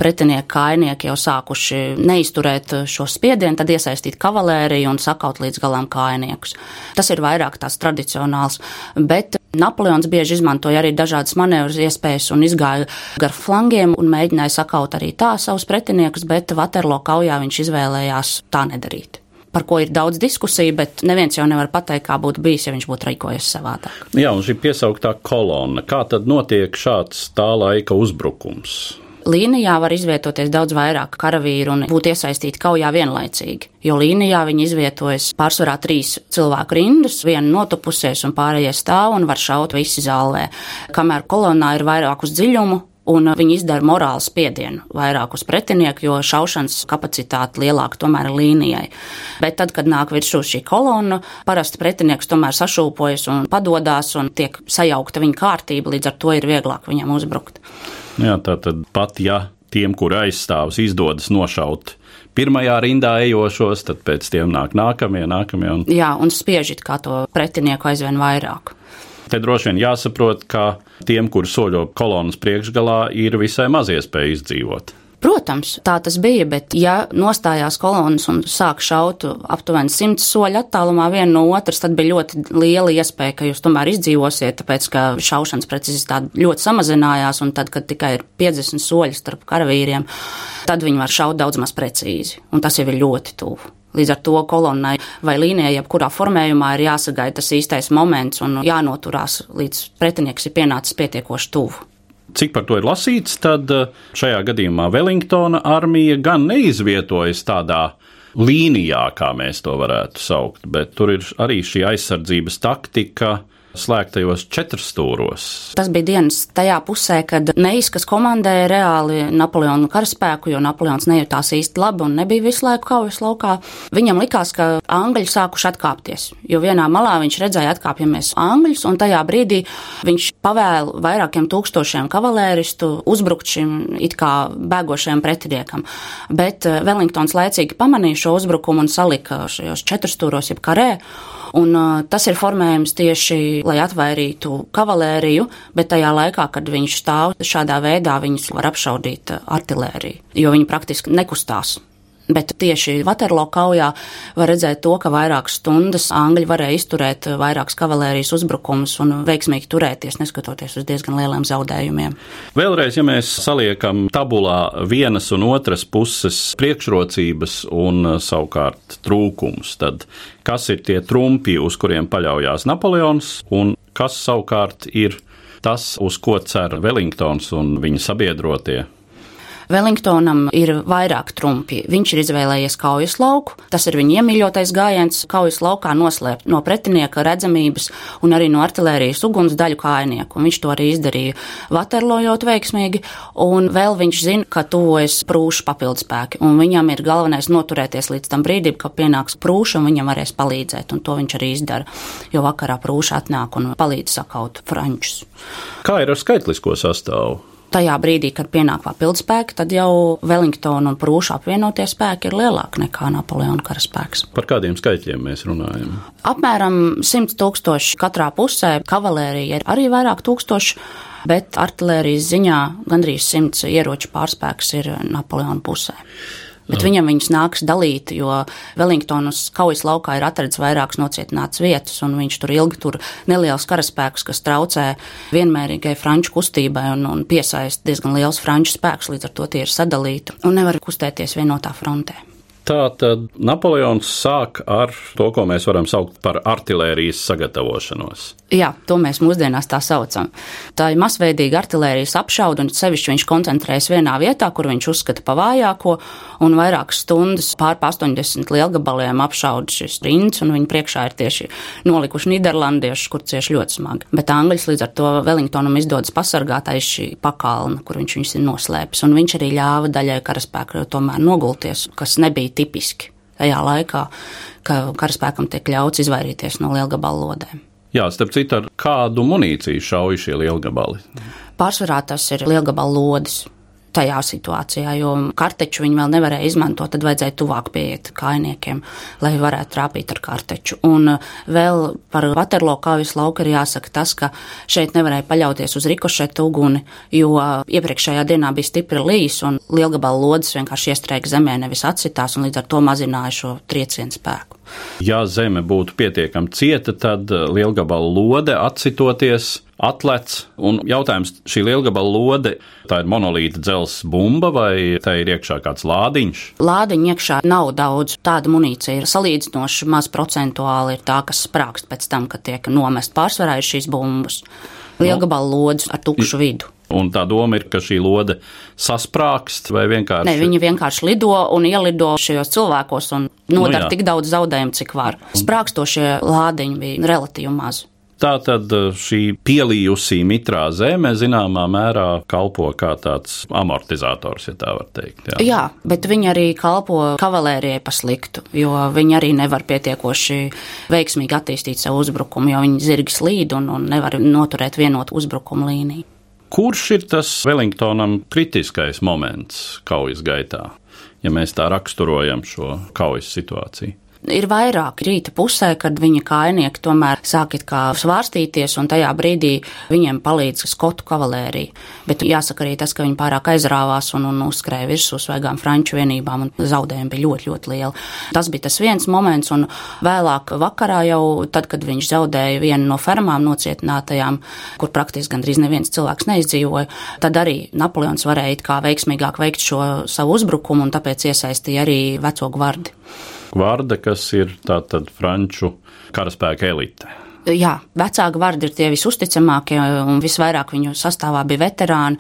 pretinieki 0.02 0.48
kainieki 0.50 1.12
jau 1.12 1.18
sākuši 1.22 1.82
neizturēt 2.02 2.74
šo 2.90 3.06
spiedienu, 3.06 3.58
tad 3.60 3.70
iesaistīt 3.70 4.18
kavalēriju 4.22 4.90
un 4.96 5.02
sakaut 5.02 5.42
līdz 5.44 5.62
galam 5.62 5.86
kainiekus. 5.94 6.56
Tas 6.98 7.14
ir 7.14 7.22
vairāk 7.22 7.60
tās 7.62 7.78
tradicionāls, 7.78 8.58
bet 8.98 9.38
Napoleons 9.58 10.10
bieži 10.10 10.36
izmantoja 10.38 10.82
arī 10.82 10.92
dažādas 10.98 11.38
manevras 11.40 11.78
iespējas 11.82 12.32
un 12.36 12.44
izgāja 12.46 12.90
gar 13.22 13.34
flangiem 13.34 13.94
un 13.98 14.10
mēģināja 14.12 14.58
sakaut 14.60 14.98
arī 14.98 15.14
tā 15.18 15.36
savus 15.42 15.66
pretiniekus, 15.70 16.26
bet 16.30 16.58
Vaterlo 16.58 17.00
kaujā 17.06 17.40
viņš 17.46 17.64
izvēlējās 17.68 18.36
tā 18.54 18.66
nedarīt 18.74 19.22
par 19.51 19.66
ko 19.70 19.80
ir 19.84 19.94
daudz 19.94 20.20
diskusiju, 20.22 20.75
bet 20.77 21.04
neviens 21.08 21.38
jau 21.38 21.48
nevar 21.50 21.72
pateikt, 21.74 22.06
kā 22.10 22.20
būtu 22.22 22.44
bijis, 22.44 22.68
ja 22.68 22.75
viņš 22.75 22.88
būtu 22.89 23.12
rīkojies 23.12 23.50
savādāk. 23.58 24.06
Jā, 24.18 24.36
un 24.36 24.46
šī 24.46 24.58
piesauktā 24.62 25.16
kolona, 25.25 25.86
kā 25.88 26.04
tad 26.10 26.30
notiek 26.30 26.77
šāds 26.77 27.30
tā 27.38 27.51
laika 27.58 27.98
uzbrukums? 27.98 28.77
līnijā 29.27 29.75
var 29.84 29.94
izvietoties 29.94 30.50
daudz 30.51 30.75
vairāk 30.75 31.18
karavīru 31.20 31.74
un 31.74 31.86
būt 31.89 32.12
iesaistīti 32.13 32.62
kaujā 32.62 32.92
vienlaicīgi. 32.96 33.72
Jo 33.88 33.98
līnijā 34.00 34.44
viņi 34.48 34.68
izvietojas 34.68 35.30
pārsvarā 35.38 35.77
trīs 35.84 36.18
cilvēku 36.34 36.77
rindas, 36.77 37.20
viena 37.27 37.46
notupusies 37.50 38.24
un 38.27 38.36
pārējie 38.38 38.74
stāv 38.75 39.18
un 39.18 39.27
var 39.30 39.42
šaut 39.42 39.75
visi 39.77 40.04
zālē. 40.06 40.48
Kamēr 40.96 41.27
kolonā 41.30 41.75
ir 41.77 41.86
vairāk 41.88 42.24
uz 42.27 42.36
dziļumu, 42.38 42.80
un 43.08 43.32
viņi 43.38 43.58
izdara 43.58 43.86
morālu 43.86 44.24
spiedienu 44.24 44.86
vairāk 44.96 45.36
uz 45.38 45.44
pretinieku, 45.48 46.08
jo 46.08 46.20
šaušanas 46.26 46.84
kapacitāte 46.90 47.62
lielāka 47.64 48.00
tomēr 48.04 48.30
ir 48.30 48.38
līnijai. 48.38 48.86
Bet 49.44 49.60
tad, 49.62 49.74
kad 49.76 49.90
nāk 49.90 50.14
virsū 50.16 50.44
šī 50.46 50.64
kolona, 50.68 51.22
parasti 51.48 51.82
pretinieks 51.82 52.30
tomēr 52.32 52.56
sašūpojas 52.58 53.28
un 53.34 53.46
padodās 53.52 54.14
un 54.20 54.32
tiek 54.36 54.60
sajaukta 54.68 55.24
viņa 55.24 55.40
kārtība, 55.40 55.96
līdz 55.96 56.12
ar 56.12 56.18
to 56.22 56.34
ir 56.38 56.48
vieglāk 56.50 56.90
viņam 56.90 57.14
uzbrukt. 57.18 57.62
Jā, 58.18 58.40
tā 58.44 58.58
tad 58.62 58.84
pat 58.94 59.22
ja 59.24 59.48
tiem, 59.74 59.94
kuri 59.98 60.28
aizstāvs, 60.28 60.80
izdodas 60.82 61.32
nošaut 61.34 61.98
pirmajā 62.38 62.78
rindā 62.86 63.18
ejošos, 63.26 63.84
tad 63.88 64.04
pēc 64.06 64.30
tiem 64.34 64.52
nāk 64.54 64.76
nākamie, 64.78 65.26
nākamie. 65.30 65.70
Un... 65.74 65.86
Jā, 65.90 66.14
un 66.22 66.34
spiežit 66.34 66.84
kā 66.86 67.00
to 67.02 67.24
pretinieku 67.34 67.90
aizvien 67.90 68.20
vairāk. 68.22 68.76
Te 69.27 69.41
droši 69.43 69.72
vien 69.72 69.81
jāsaprot, 69.81 70.46
ka 70.48 70.77
tiem, 71.07 71.27
kuri 71.31 71.50
soļo 71.51 71.89
kolonas 71.98 72.39
priekšgalā, 72.39 73.10
ir 73.12 73.38
visai 73.41 73.67
maz 73.72 73.91
iespēja 73.91 74.38
izdzīvot. 74.38 74.96
Protams, 75.17 75.79
tā 75.81 75.96
tas 76.05 76.19
bija, 76.22 76.46
bet 76.46 76.75
ja 76.77 77.07
nostājās 77.10 77.79
kolonas 77.81 78.27
un 78.29 78.43
sāk 78.46 78.84
šaut 78.86 79.24
aptuveni 79.25 79.89
simts 79.89 80.27
soļu 80.29 80.60
attālumā 80.60 81.07
viena 81.10 81.31
no 81.31 81.48
otras, 81.57 81.81
tad 81.81 81.96
bija 81.98 82.12
ļoti 82.12 82.43
liela 82.53 82.93
iespēja, 82.93 83.34
ka 83.39 83.48
jūs 83.50 83.63
tomēr 83.65 83.89
izdzīvosiet, 83.96 84.60
tāpēc 84.62 84.86
ka 84.93 85.05
šaušanas 85.17 85.69
precizitāte 85.72 86.38
ļoti 86.38 86.67
samazinājās, 86.67 87.41
un 87.41 87.55
tad, 87.57 87.74
kad 87.74 87.89
tikai 87.89 88.13
ir 88.19 88.27
50 88.38 88.84
soļi 88.84 89.17
starp 89.17 89.48
karavīriem, 89.50 90.05
tad 90.69 90.86
viņi 90.86 91.01
var 91.01 91.17
šaut 91.17 91.41
daudz 91.41 91.57
maz 91.65 91.74
precīzi, 91.74 92.43
un 92.53 92.62
tas 92.62 92.77
jau 92.77 92.86
ir 92.86 93.01
ļoti 93.01 93.36
tuvu. 93.41 93.76
Līdz 93.96 94.13
ar 94.13 94.20
to 94.25 94.39
kolonnai 94.50 94.96
vai 95.25 95.38
līnijai, 95.39 95.77
jebkurā 95.77 96.10
formējumā, 96.12 96.74
ir 96.75 96.88
jāsagaida 96.89 97.39
tas 97.39 97.51
īstais 97.56 97.91
moments 97.96 98.44
un 98.46 98.60
jānoturās, 98.67 99.46
līdz 99.56 99.84
pretinieks 100.01 100.50
ir 100.50 100.56
pienācis 100.58 100.98
pietiekoši 100.98 101.53
tuvu. 101.56 101.88
Cik 102.38 102.51
par 102.53 102.65
to 102.67 102.77
ir 102.77 102.86
lasīts, 102.86 103.38
tad 103.41 103.72
eh, 103.72 103.88
šajā 104.17 104.41
gadījumā 104.50 104.89
Wellingtona 104.94 105.62
armija 105.63 106.17
gan 106.20 106.44
neizvietojas 106.50 107.46
tādā 107.48 107.94
līnijā, 108.38 109.06
kā 109.17 109.32
mēs 109.38 109.63
to 109.65 109.77
varētu 109.79 110.22
saukt, 110.22 110.67
bet 110.67 110.94
tur 110.98 111.15
ir 111.15 111.25
arī 111.41 111.62
šī 111.65 111.86
aizsardzības 111.94 112.60
taktika 112.62 113.38
slēgtajos 113.79 114.48
četrstūros. 114.53 115.48
Tas 115.77 115.89
bija 115.93 116.07
dienas 116.12 116.43
tajā 116.57 116.77
pusē, 116.88 117.22
kad 117.27 117.53
Neiskas 117.57 118.07
komandēja 118.10 118.67
reāli 118.72 119.22
Napoleonu 119.31 119.89
karaspēku, 119.91 120.51
jo 120.53 120.62
Napoleons 120.63 121.07
nejūtās 121.10 121.53
īsti 121.57 121.81
labi 121.81 122.05
un 122.07 122.17
nebija 122.19 122.46
visu 122.46 122.65
laiku 122.67 122.89
kaujas 122.89 123.22
laukā. 123.24 123.57
Viņam 123.96 124.22
likās, 124.24 124.53
ka 124.55 124.69
angļi 124.84 125.27
sākuši 125.31 125.69
atkāpties, 125.72 126.27
jo 126.50 126.62
vienā 126.63 126.88
malā 126.91 127.17
viņš 127.24 127.39
redzēja 127.43 127.75
atkāpjamies 127.75 128.34
angļus, 128.39 128.86
un 128.89 129.00
tajā 129.00 129.22
brīdī 129.27 129.63
viņš 130.07 130.29
pavēla 130.46 131.01
vairākiem 131.03 131.50
tūkstošiem 131.51 132.10
kavalēristu 132.12 132.91
uzbrukt 133.07 133.48
šim 133.48 133.98
it 134.03 134.17
kā 134.19 134.34
bēgošajam 134.51 135.24
pretiniekam. 135.25 135.86
Bet 136.29 136.67
eh, 136.67 136.81
Wellingtons 136.86 137.36
laicīgi 137.38 137.77
pamanīja 137.79 138.24
šo 138.25 138.38
uzbrukumu 138.39 138.86
un 138.86 138.91
salika 138.91 139.46
šajos 139.51 139.86
četrstūros, 139.88 140.53
jeb 140.53 140.63
karē. 140.63 140.91
Un, 141.55 141.72
uh, 141.72 142.01
tas 142.12 142.25
ir 142.27 142.36
formējums 142.36 142.91
tieši, 142.98 143.38
lai 143.67 143.77
atvairītu 143.83 144.53
kavalēriju, 144.75 145.47
bet 145.77 145.91
tajā 145.93 146.13
laikā, 146.15 146.47
kad 146.55 146.71
viņš 146.71 146.97
stāv 147.01 147.36
šādā 147.41 147.81
veidā, 147.83 148.17
viņus 148.24 148.51
var 148.57 148.71
apšaudīt 148.71 149.36
artilēriju, 149.43 150.24
jo 150.43 150.55
viņi 150.55 150.69
praktiski 150.69 151.13
nekustās. 151.13 151.77
Bet 152.27 152.51
tieši 152.60 153.00
Vaterlo 153.07 153.46
kaujā 153.51 153.91
var 154.36 154.51
redzēt 154.51 154.81
to, 154.84 154.98
ka 155.00 155.12
vairākas 155.13 155.60
stundas 155.62 156.10
Angļi 156.15 156.48
varēja 156.50 156.75
izturēt 156.75 157.29
vairākas 157.39 157.77
kavalērijas 157.79 158.34
uzbrukumus 158.36 158.98
un 159.03 159.13
veiksmīgi 159.27 159.69
turēties, 159.72 160.19
neskatoties 160.19 160.75
uz 160.81 160.88
diezgan 160.88 161.15
lieliem 161.19 161.46
zaudējumiem. 161.48 162.17
Vēlreiz, 162.57 162.98
ja 163.00 163.05
mēs 163.07 163.29
saliekam 163.46 164.07
tabulā 164.13 164.88
vienas 164.89 165.31
un 165.36 165.48
otras 165.48 165.86
puses 165.88 166.41
priekšrocības 166.60 167.62
un 167.72 168.17
savukārt 168.24 169.00
trūkums, 169.07 169.77
tad 169.79 170.03
kas 170.48 170.67
ir 170.74 170.84
tie 170.84 171.00
trumpi, 171.05 171.55
uz 171.60 171.79
kuriem 171.79 172.12
paļaujās 172.12 172.67
Napoleons 172.67 173.38
un 173.55 173.75
kas 173.98 174.19
savukārt 174.19 174.89
ir 174.91 175.15
tas, 175.63 175.96
uz 176.03 176.19
ko 176.22 176.38
cer 176.43 176.77
Wellingtons 176.84 177.53
un 177.55 177.77
viņa 177.84 178.03
sabiedrotie? 178.03 178.84
Wellingtonam 179.67 180.45
ir 180.55 180.71
vairāk 180.88 181.33
trumpi. 181.36 181.81
Viņš 181.91 182.13
ir 182.13 182.21
izvēlējies 182.21 182.77
kaujas 182.79 183.17
lauku, 183.19 183.57
tas 183.67 183.83
ir 183.89 183.97
viņa 184.00 184.21
iemīļotais 184.21 184.71
gājiens, 184.75 185.25
kaujas 185.27 185.59
laukā 185.59 185.91
noslēpt 185.97 186.47
no 186.47 186.62
pretinieka 186.63 187.25
redzamības 187.27 187.89
un 188.24 188.36
arī 188.38 188.47
no 188.53 188.62
artilērijas 188.63 189.25
uguns 189.27 189.57
daļu 189.59 189.79
kājnieku. 189.81 190.39
Un 190.39 190.47
viņš 190.47 190.59
to 190.63 190.71
arī 190.71 190.88
izdarīja 190.93 191.36
Vaterlojot 191.75 192.45
veiksmīgi, 192.47 193.01
un 193.43 193.67
vēl 193.75 193.97
viņš 194.00 194.21
zina, 194.24 194.47
ka 194.47 194.63
tuvojas 194.63 195.19
prūšu 195.27 195.67
papildspēki, 195.67 196.39
un 196.47 196.55
viņam 196.62 196.93
ir 196.95 197.03
galvenais 197.03 197.51
noturēties 197.51 198.12
līdz 198.13 198.31
tam 198.31 198.47
brīdim, 198.47 198.79
kad 198.79 198.95
pienāks 198.95 199.36
prūša 199.36 199.81
un 199.81 199.91
viņam 199.91 200.13
varēs 200.13 200.31
palīdzēt, 200.39 200.95
un 200.95 201.03
to 201.03 201.19
viņš 201.19 201.38
arī 201.41 201.51
izdara, 201.57 202.00
jo 202.31 202.45
vakarā 202.47 202.79
prūša 202.88 203.19
atnāk 203.19 203.59
un 203.59 203.74
palīdz 203.75 204.15
sakaut 204.21 204.63
frančus. 204.67 205.25
Kā 205.83 206.00
ir 206.05 206.15
ar 206.15 206.24
skaitlisko 206.24 206.79
sastāvu? 206.79 207.57
Tajā 207.74 207.97
brīdī, 208.01 208.31
kad 208.36 208.50
pienāk 208.53 208.83
papildspēki, 208.86 209.57
tad 209.57 209.74
jau 209.75 210.17
Wellingtona 210.25 210.93
un 210.93 211.00
Prūša 211.00 211.38
apvienotie 211.38 211.88
spēki 211.89 212.31
ir 212.31 212.38
lielāki 212.39 212.83
nekā 212.86 213.12
Napoleona 213.13 213.63
karaspēks. 213.65 214.27
Par 214.36 214.47
kādiem 214.50 214.77
skaitļiem 214.79 215.21
mēs 215.29 215.45
runājam? 215.50 216.00
Apmēram 216.27 216.79
100 217.05 217.38
tūkstoši 217.39 218.00
katrā 218.01 218.31
pusē, 218.36 218.77
kavalērija 218.88 219.62
ir 219.62 219.69
arī 219.69 219.88
vairāk 219.93 220.25
tūkstoši. 220.27 220.81
Bet 221.27 221.57
artērijas 221.59 222.29
ziņā 222.29 222.57
gandrīz 222.88 223.25
simts 223.25 223.65
ieroču 223.67 224.07
pārspēks 224.13 224.69
ir 224.77 224.91
Napoleona 225.12 225.59
pusē. 225.65 225.97
Bet 226.67 226.83
viņam 226.83 227.07
viņus 227.07 227.29
nāks 227.31 227.63
dalīt, 227.67 228.12
jo 228.15 228.43
Wellingtonas 228.79 229.47
kaujas 229.55 229.86
laukā 229.88 230.17
ir 230.19 230.27
atrasts 230.27 230.59
vairākas 230.62 231.00
nocietinātas 231.01 231.63
vietas, 231.63 231.97
un 232.03 232.17
viņš 232.19 232.39
tur 232.43 232.53
ilgi 232.57 232.81
tur 232.83 233.00
neliels 233.31 233.67
karaspēks, 233.69 234.27
kas 234.27 234.43
traucē 234.43 234.88
vienmērīgai 235.36 235.95
franču 236.00 236.36
kustībai 236.36 236.89
un, 236.97 237.07
un 237.07 237.25
piesaist 237.29 237.86
diezgan 237.88 238.17
liels 238.17 238.41
franču 238.43 238.75
spēks, 238.75 239.13
līdz 239.13 239.29
ar 239.29 239.38
to 239.39 239.51
tie 239.51 239.63
ir 239.63 239.71
sadalīti 239.71 240.41
un 240.43 240.59
nevar 240.59 240.81
kustēties 240.83 241.39
vienotā 241.39 241.71
frontē. 241.77 242.26
Tā 242.67 242.89
tad 243.00 243.29
Napoleons 243.39 244.09
sāk 244.12 244.59
ar 244.67 244.91
to, 245.15 245.29
ko 245.31 245.45
mēs 245.47 245.69
varam 245.69 245.86
saukt 245.88 246.17
par 246.19 246.41
artērijas 246.43 247.21
sagatavošanos. 247.29 248.33
Jā, 248.51 248.74
to 248.88 248.97
mēs 249.00 249.21
mūsdienās 249.24 249.69
tā 249.71 249.79
saucam. 249.83 250.29
Tā 250.75 250.89
ir 250.91 251.00
masveidīga 251.00 251.62
artērijas 251.62 252.17
apšaude, 252.19 252.65
un 252.65 252.71
sevišķi 252.71 253.13
viņš 253.13 253.25
koncentrējas 253.27 253.88
vienā 253.91 254.17
vietā, 254.19 254.50
kur 254.55 254.67
viņš 254.67 254.88
uzskata 254.91 255.24
pa 255.24 255.36
vājāko, 255.39 255.97
un 256.43 256.57
vairākas 256.59 257.05
stundas 257.05 257.53
pār 257.59 257.79
80 257.79 258.51
lielgabaliem 258.51 259.24
apšauda 259.24 259.71
šis 259.71 260.01
rinds, 260.03 260.43
un 260.43 260.51
viņi 260.55 260.67
priekšā 260.71 261.05
ir 261.07 261.17
tieši 261.24 261.47
nolikuši 261.88 262.33
Nīderlandieši, 262.33 263.07
kur 263.12 263.24
cieši 263.27 263.55
ļoti 263.55 263.79
smagi. 263.79 264.12
Bet 264.15 264.31
Angļus 264.36 264.67
līdz 264.71 264.86
ar 264.88 264.93
to 264.95 265.13
Wellingtonam 265.27 265.79
izdodas 265.79 266.12
pasargāt 266.15 266.71
aiz 266.71 266.88
šī 266.88 267.09
pakalna, 267.24 267.79
kur 267.88 268.00
viņš 268.00 268.19
viņus 268.19 268.36
ir 268.39 268.45
noslēpis, 268.47 269.03
un 269.07 269.15
viņš 269.19 269.38
arī 269.39 269.53
ļāva 269.55 269.91
daļai 269.95 270.19
karaspēku 270.27 270.83
tomēr 270.91 271.24
nogulties, 271.24 271.88
kas 272.00 272.15
nebija 272.24 272.57
tipiski 272.58 273.14
tajā 273.38 273.58
laikā, 273.64 274.04
ka 274.66 274.78
karaspēkam 274.98 275.50
tiek 275.52 275.70
ļauts 275.70 276.02
izvairīties 276.04 276.60
no 276.64 276.74
lielgabalu 276.74 277.30
lodēm. 277.32 277.62
Jā, 277.96 278.10
starp 278.14 278.34
citu, 278.36 278.60
ar 278.60 278.72
kādu 278.80 279.24
munīciju 279.26 279.84
šauj 279.84 280.20
šie 280.26 280.36
lielgabali? 280.42 281.00
Pārsvarā 281.58 282.02
tas 282.06 282.26
ir 282.36 282.44
lielgabalu 282.50 282.98
lodes 282.98 283.46
tajā 283.98 284.22
situācijā, 284.25 284.94
jo 285.00 285.13
karteču 285.38 285.86
viņi 285.86 285.98
vēl 286.00 286.13
nevarēja 286.13 286.50
izmantot, 286.50 286.92
tad 286.94 287.06
vajadzēja 287.06 287.36
tuvāk 287.39 287.72
pieiet 287.74 288.12
kainiekiem, 288.18 288.82
lai 289.24 289.34
varētu 289.42 289.74
trāpīt 289.74 290.13
ar 290.13 290.22
karteču. 290.24 290.80
Un 290.88 291.13
uh, 291.16 291.32
vēl 291.50 291.98
par 292.13 292.30
Vaterlo 292.38 292.77
kaujas 292.84 293.16
lauku 293.18 293.44
ir 293.44 293.54
jāsaka 293.56 293.94
tas, 294.00 294.13
ka 294.18 294.32
šeit 294.70 294.96
nevarēja 294.98 295.25
paļauties 295.30 295.77
uz 295.80 295.89
rikošetu 295.89 296.46
uguni, 296.48 296.84
jo 297.16 297.34
iepriekšējā 297.68 298.25
dienā 298.30 298.54
bija 298.58 298.72
stipri 298.72 299.04
līs 299.04 299.39
un 299.48 299.62
lielgabala 299.74 300.22
lodes 300.22 300.54
vienkārši 300.58 300.94
iestrēga 300.94 301.34
zemē, 301.38 301.58
nevis 301.63 301.86
atsitās, 301.88 302.38
un 302.38 302.48
līdz 302.48 302.62
ar 302.62 302.70
to 302.70 302.84
mazināja 302.86 303.36
šo 303.42 303.54
triecienu 303.70 304.16
spēku. 304.16 304.60
Ja 305.04 305.22
zeme 305.30 305.63
būtu 305.63 305.96
pietiekami 305.98 306.51
cieta, 306.51 306.94
tad 306.94 307.32
lielgabala 307.32 308.10
lode 308.12 308.56
atsitoties 308.58 309.62
atlets. 309.84 310.46
Un 310.57 310.79
jautājums, 310.88 311.36
šī 311.48 311.63
lielgabala 311.67 312.10
lode, 312.10 312.53
tā 312.89 313.01
ir 313.03 313.10
monolīta 313.10 313.62
dzelzs 313.62 314.01
bumba 314.07 314.51
vai 314.53 314.98
tā 315.03 315.17
ir 315.22 315.34
iekšā 315.36 315.60
kāds 315.65 315.86
lādiņš? 315.88 316.46
Lādiņa 316.63 317.12
iekšā 317.13 317.41
nav 317.48 317.74
daudz. 317.77 318.17
Tāda 318.25 318.51
munīcija 318.51 319.01
ir 319.01 319.10
salīdzinoši 319.10 319.89
maz 319.91 320.10
procentuāli 320.13 320.98
ir 320.98 321.05
tā, 321.07 321.22
kas 321.27 321.46
sprākst 321.48 321.89
pēc 321.91 322.07
tam, 322.10 322.29
kad 322.31 322.46
tiek 322.48 322.72
nomest 322.74 323.13
pārsvarā 323.17 323.60
ir 323.60 323.67
šīs 323.67 323.89
bumbas. 323.91 324.41
Lielgabala 324.98 325.46
lodes 325.46 325.91
ar 325.93 326.01
tukšu 326.01 326.41
vidu. 326.41 326.74
Un 326.88 327.10
tā 327.12 327.25
doma 327.27 327.60
ir, 327.60 327.65
ka 327.67 327.81
šī 327.84 327.98
lode 328.00 328.38
sasprāgst 328.79 329.74
vai 329.75 329.84
vienkārši. 329.91 330.29
Nē, 330.29 330.38
viņi 330.39 330.62
vienkārši 330.63 331.10
lido 331.10 331.34
un 331.53 331.67
ielido 331.67 332.13
šajos 332.22 332.53
cilvēkos 332.55 333.12
un 333.17 333.27
nodara 333.51 333.84
nu, 333.84 333.89
jā. 333.89 333.91
tik 333.91 334.05
daudz 334.07 334.31
zaudējumu, 334.31 334.74
cik 334.79 334.96
var. 334.96 335.19
Sprākstošie 335.36 336.22
lādiņi 336.24 336.79
bija 336.79 337.12
relatīvi 337.12 337.51
mazi. 337.51 337.89
Tā 338.17 338.31
tad 338.41 338.71
uh, 338.74 338.89
šī 338.97 339.36
pielījusī 339.45 340.24
mitrā 340.25 340.63
zeme 340.74 341.12
zināmā 341.17 341.67
mērā 341.69 342.07
kalpo 342.29 342.71
kā 342.77 342.95
tāds 342.97 343.43
amortizators, 343.53 344.47
ja 344.50 344.55
tā 344.57 344.74
var 344.74 344.88
teikt. 344.97 345.29
Jā, 345.36 345.38
jā 345.45 345.59
bet 345.86 346.07
viņi 346.09 346.31
arī 346.31 346.47
kalpo 346.57 347.13
kavalērijai 347.21 347.83
pa 347.86 347.93
sliktu, 347.93 348.41
jo 348.57 348.74
viņi 348.95 349.17
arī 349.19 349.31
nevar 349.38 349.67
pietiekoši 349.69 350.39
veiksmīgi 350.93 351.38
attīstīt 351.38 351.81
savu 351.83 352.01
uzbrukumu, 352.01 352.55
jo 352.55 352.63
viņi 352.65 352.81
zirgi 352.88 353.13
slīd 353.13 353.53
un, 353.57 353.69
un 353.75 353.86
nevar 353.91 354.17
noturēt 354.21 354.81
vienotu 354.81 355.17
uzbrukumu 355.21 355.69
līniju. 355.69 356.07
Kurš 356.50 356.83
ir 356.95 357.05
tas 357.12 357.29
Wellingtonam 357.45 358.21
kritiskais 358.31 359.03
moments 359.03 359.81
kaujas 359.86 360.24
gaitā, 360.25 360.71
ja 361.21 361.33
mēs 361.33 361.53
tā 361.57 361.67
raksturojam 361.69 362.41
šo 362.47 362.77
kaujas 362.97 363.29
situāciju? 363.36 363.93
Ir 364.25 364.47
vairāk 364.50 365.03
rīta 365.05 365.31
pusē, 365.36 365.69
kad 365.77 366.00
viņa 366.01 366.24
kainieki 366.25 366.81
tomēr 366.83 367.21
sāk 367.27 367.53
it 367.53 367.67
kā 367.69 367.91
svārstīties, 367.95 368.74
un 368.81 368.89
tajā 368.89 369.12
brīdī 369.17 369.51
viņiem 369.91 370.19
palīdz 370.25 370.65
skotu 370.67 371.05
kavalērija. 371.07 371.71
Bet 372.09 372.25
jāsaka 372.25 372.65
arī 372.65 372.74
tas, 372.81 372.95
ka 372.97 373.05
viņi 373.05 373.17
pārāk 373.19 373.51
aizrāvās 373.53 374.09
un, 374.17 374.25
un 374.31 374.41
uzskrēja 374.47 374.89
virsū 374.89 375.19
svaigām 375.21 375.62
franču 375.62 376.00
vienībām, 376.00 376.47
un 376.47 376.67
zaudējumi 376.74 377.13
bija 377.13 377.25
ļoti, 377.27 377.51
ļoti 377.51 377.74
lieli. 377.75 378.03
Tas 378.33 378.50
bija 378.50 378.65
tas 378.65 378.79
viens 378.81 379.07
moments, 379.12 379.53
un 379.53 379.67
vēlāk 380.03 380.55
vakarā 380.65 381.03
jau, 381.12 381.21
tad, 381.53 381.69
kad 381.69 381.86
viņš 381.86 382.09
zaudēja 382.09 382.59
vienu 382.63 382.89
no 382.89 382.97
fermām 382.97 383.45
nocietinātajām, 383.45 384.41
kur 384.81 384.93
praktiski 384.97 385.36
gandrīz 385.36 385.62
neviens 385.62 385.93
cilvēks 385.93 386.31
neizdzīvoja, 386.31 386.89
tad 387.24 387.38
arī 387.38 387.57
Napoleons 387.77 388.25
varēja 388.25 388.57
it 388.57 388.65
kā 388.65 388.81
veiksmīgāk 388.81 389.38
veikt 389.39 389.62
šo 389.62 389.81
savu 390.09 390.39
uzbrukumu, 390.39 390.88
un 390.88 390.93
tāpēc 390.95 391.29
iesaistīja 391.29 391.86
arī 391.86 392.00
veco 392.24 392.50
gvardi. 392.53 392.97
Gvarda, 393.54 394.00
kas 394.01 394.25
ir 394.38 394.58
tātad 394.66 395.12
franču 395.13 395.75
karaspēka 396.16 396.68
elite. 396.72 397.10
Jā, 397.48 397.77
vecāki 397.96 398.39
vārdi 398.42 398.68
ir 398.68 398.74
tie 398.75 398.88
visusticamākie, 398.92 399.77
un 399.80 400.20
visvairāk 400.20 400.74
viņu 400.75 400.92
sastāvā 400.98 401.46
bija 401.48 401.63
veterāni. 401.63 402.20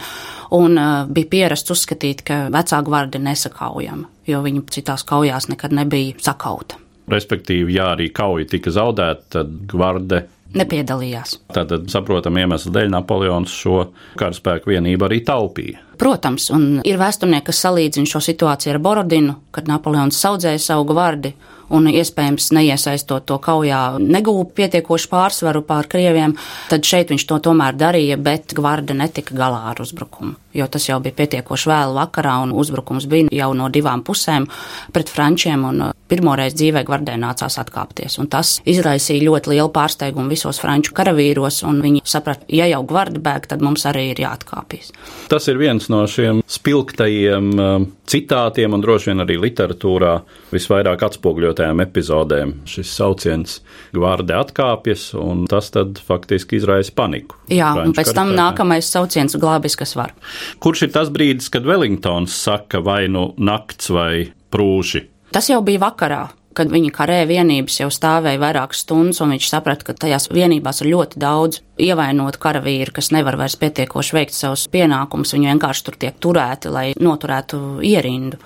Un 0.55 0.79
uh, 0.79 1.03
bija 1.11 1.27
pierasts 1.33 1.73
uzskatīt, 1.73 2.23
ka 2.27 2.45
vecāku 2.53 2.93
vārdi 2.93 3.19
nesakaujami, 3.19 4.07
jo 4.31 4.39
viņi 4.45 4.63
citās 4.71 5.03
kaujās 5.07 5.49
nekad 5.51 5.75
nebija 5.75 6.15
sakauta. 6.23 6.79
Respektīvi, 7.11 7.75
ja 7.75 7.91
arī 7.95 8.07
kauja 8.15 8.47
tika 8.51 8.71
zaudēta, 8.71 9.27
tad 9.35 9.51
gvarde 9.67 10.23
nepiedalījās. 10.55 11.37
Tātad, 11.55 11.89
saprotam, 11.91 12.39
iemeslu 12.39 12.71
dēļ 12.75 12.91
Napoleons 12.93 13.51
šo 13.51 13.89
karaspēku 14.19 14.71
vienību 14.71 15.09
arī 15.09 15.21
taupīja. 15.27 15.83
Protams, 15.97 16.49
un 16.53 16.81
ir 16.85 16.99
vēsturnieki, 17.01 17.47
kas 17.49 17.61
salīdzina 17.65 18.09
šo 18.09 18.21
situāciju 18.21 18.75
ar 18.75 18.81
Borodinu, 18.83 19.37
kad 19.55 19.69
Napoleons 19.69 20.19
saudzēja 20.21 20.61
savu 20.61 20.85
gvardi 20.91 21.33
un 21.73 21.87
iespējams 21.91 22.51
neiesaistot 22.55 23.25
to 23.27 23.37
kaujā, 23.43 23.81
negūpa 23.99 24.55
pietiekošu 24.61 25.11
pārsvaru 25.11 25.63
pār 25.67 25.89
krieviem, 25.91 26.35
tad 26.71 26.87
šeit 26.87 27.11
viņš 27.11 27.27
to 27.27 27.39
tomēr 27.49 27.77
darīja, 27.77 28.17
bet 28.19 28.55
gvarde 28.57 28.95
netika 28.97 29.35
galā 29.37 29.65
ar 29.73 29.81
uzbrukumu. 29.83 30.37
Jo 30.57 30.65
tas 30.71 30.87
jau 30.87 30.97
bija 31.03 31.13
pietiekoši 31.19 31.69
vēlu 31.69 31.97
vakarā, 31.99 32.37
un 32.45 32.53
uzbrukums 32.57 33.05
bija 33.09 33.29
jau 33.35 33.51
no 33.53 33.67
divām 33.69 34.01
pusēm 34.05 34.47
pret 34.95 35.11
frančiem, 35.13 35.65
un 35.67 35.83
pirmoreiz 36.09 36.55
dzīvē 36.57 36.81
gvardē 36.87 37.17
nācās 37.21 37.59
atkāpties. 37.61 38.17
Un 38.21 38.29
tas 38.31 38.55
izraisīja 38.65 39.27
ļoti 39.27 39.53
lielu 39.53 39.69
pārsteigumu 39.75 40.31
visos 40.31 40.61
franču 40.63 40.95
karavīros, 40.97 41.61
un 41.67 41.83
viņi 41.83 42.01
saprata, 42.07 42.47
ja 42.49 42.65
jau 42.71 42.81
gvarde 42.89 43.21
bēg, 43.21 43.45
tad 43.51 43.61
mums 43.61 43.85
arī 43.89 44.07
ir 44.15 44.23
jāatkāpjas. 44.23 44.95
Tas 45.29 45.45
ir 45.51 45.61
viens 45.61 45.86
no 45.91 46.03
šiem 46.09 46.41
spilgtajiem 46.47 47.49
um, 47.53 47.87
citātiem, 48.07 48.73
un 48.75 48.83
droši 48.83 49.11
vien 49.11 49.23
arī 49.23 49.37
literatūrā 49.41 50.13
visvairāk 50.53 51.03
atspoguļotajām 51.07 51.83
epizodēm. 51.83 52.53
Šis 52.69 52.93
sauciens 52.99 53.59
gvārde 53.95 54.37
atkāpjas, 54.37 55.09
un 55.19 55.45
tas 55.51 55.71
tad 55.73 56.01
faktiski 56.07 56.61
izraisa 56.61 56.95
paniku. 56.97 57.39
Jā, 57.53 57.73
un 57.83 57.95
pēc 57.97 58.13
tam 58.17 58.33
nākamais 58.37 58.89
sauciens 58.91 59.37
glābis, 59.39 59.77
kas 59.79 59.95
var. 59.99 60.15
Kurš 60.63 60.87
ir 60.87 60.95
tas 60.95 61.11
brīdis, 61.13 61.51
kad 61.53 61.67
Wellingtons 61.67 62.35
saka 62.47 62.81
vai 62.83 63.05
nu 63.11 63.29
nakts 63.37 63.91
vai 63.93 64.27
prūši? 64.53 65.05
Tas 65.35 65.49
jau 65.51 65.59
bija 65.65 65.83
vakarā 65.89 66.25
kad 66.57 66.71
viņa 66.73 66.91
karē 66.95 67.19
vienības 67.29 67.81
jau 67.81 67.89
stāvēja 67.93 68.41
vairākas 68.41 68.81
stundas, 68.85 69.21
un 69.21 69.35
viņš 69.35 69.49
saprata, 69.51 69.85
ka 69.85 69.95
tajās 70.05 70.29
vienībās 70.33 70.81
ir 70.81 70.91
ļoti 70.93 71.21
daudz 71.21 71.61
ievainotu 71.81 72.41
karavīru, 72.41 72.95
kas 72.95 73.11
nevar 73.13 73.37
vairs 73.37 73.57
pietiekoši 73.61 74.17
veikt 74.17 74.37
savus 74.37 74.65
pienākumus. 74.73 75.35
Viņi 75.35 75.51
vienkārši 75.51 75.85
tur 75.85 75.99
tiek 76.01 76.17
turēti, 76.23 76.71
lai 76.73 76.87
noturētu 76.97 77.83
ierindu. 77.85 78.39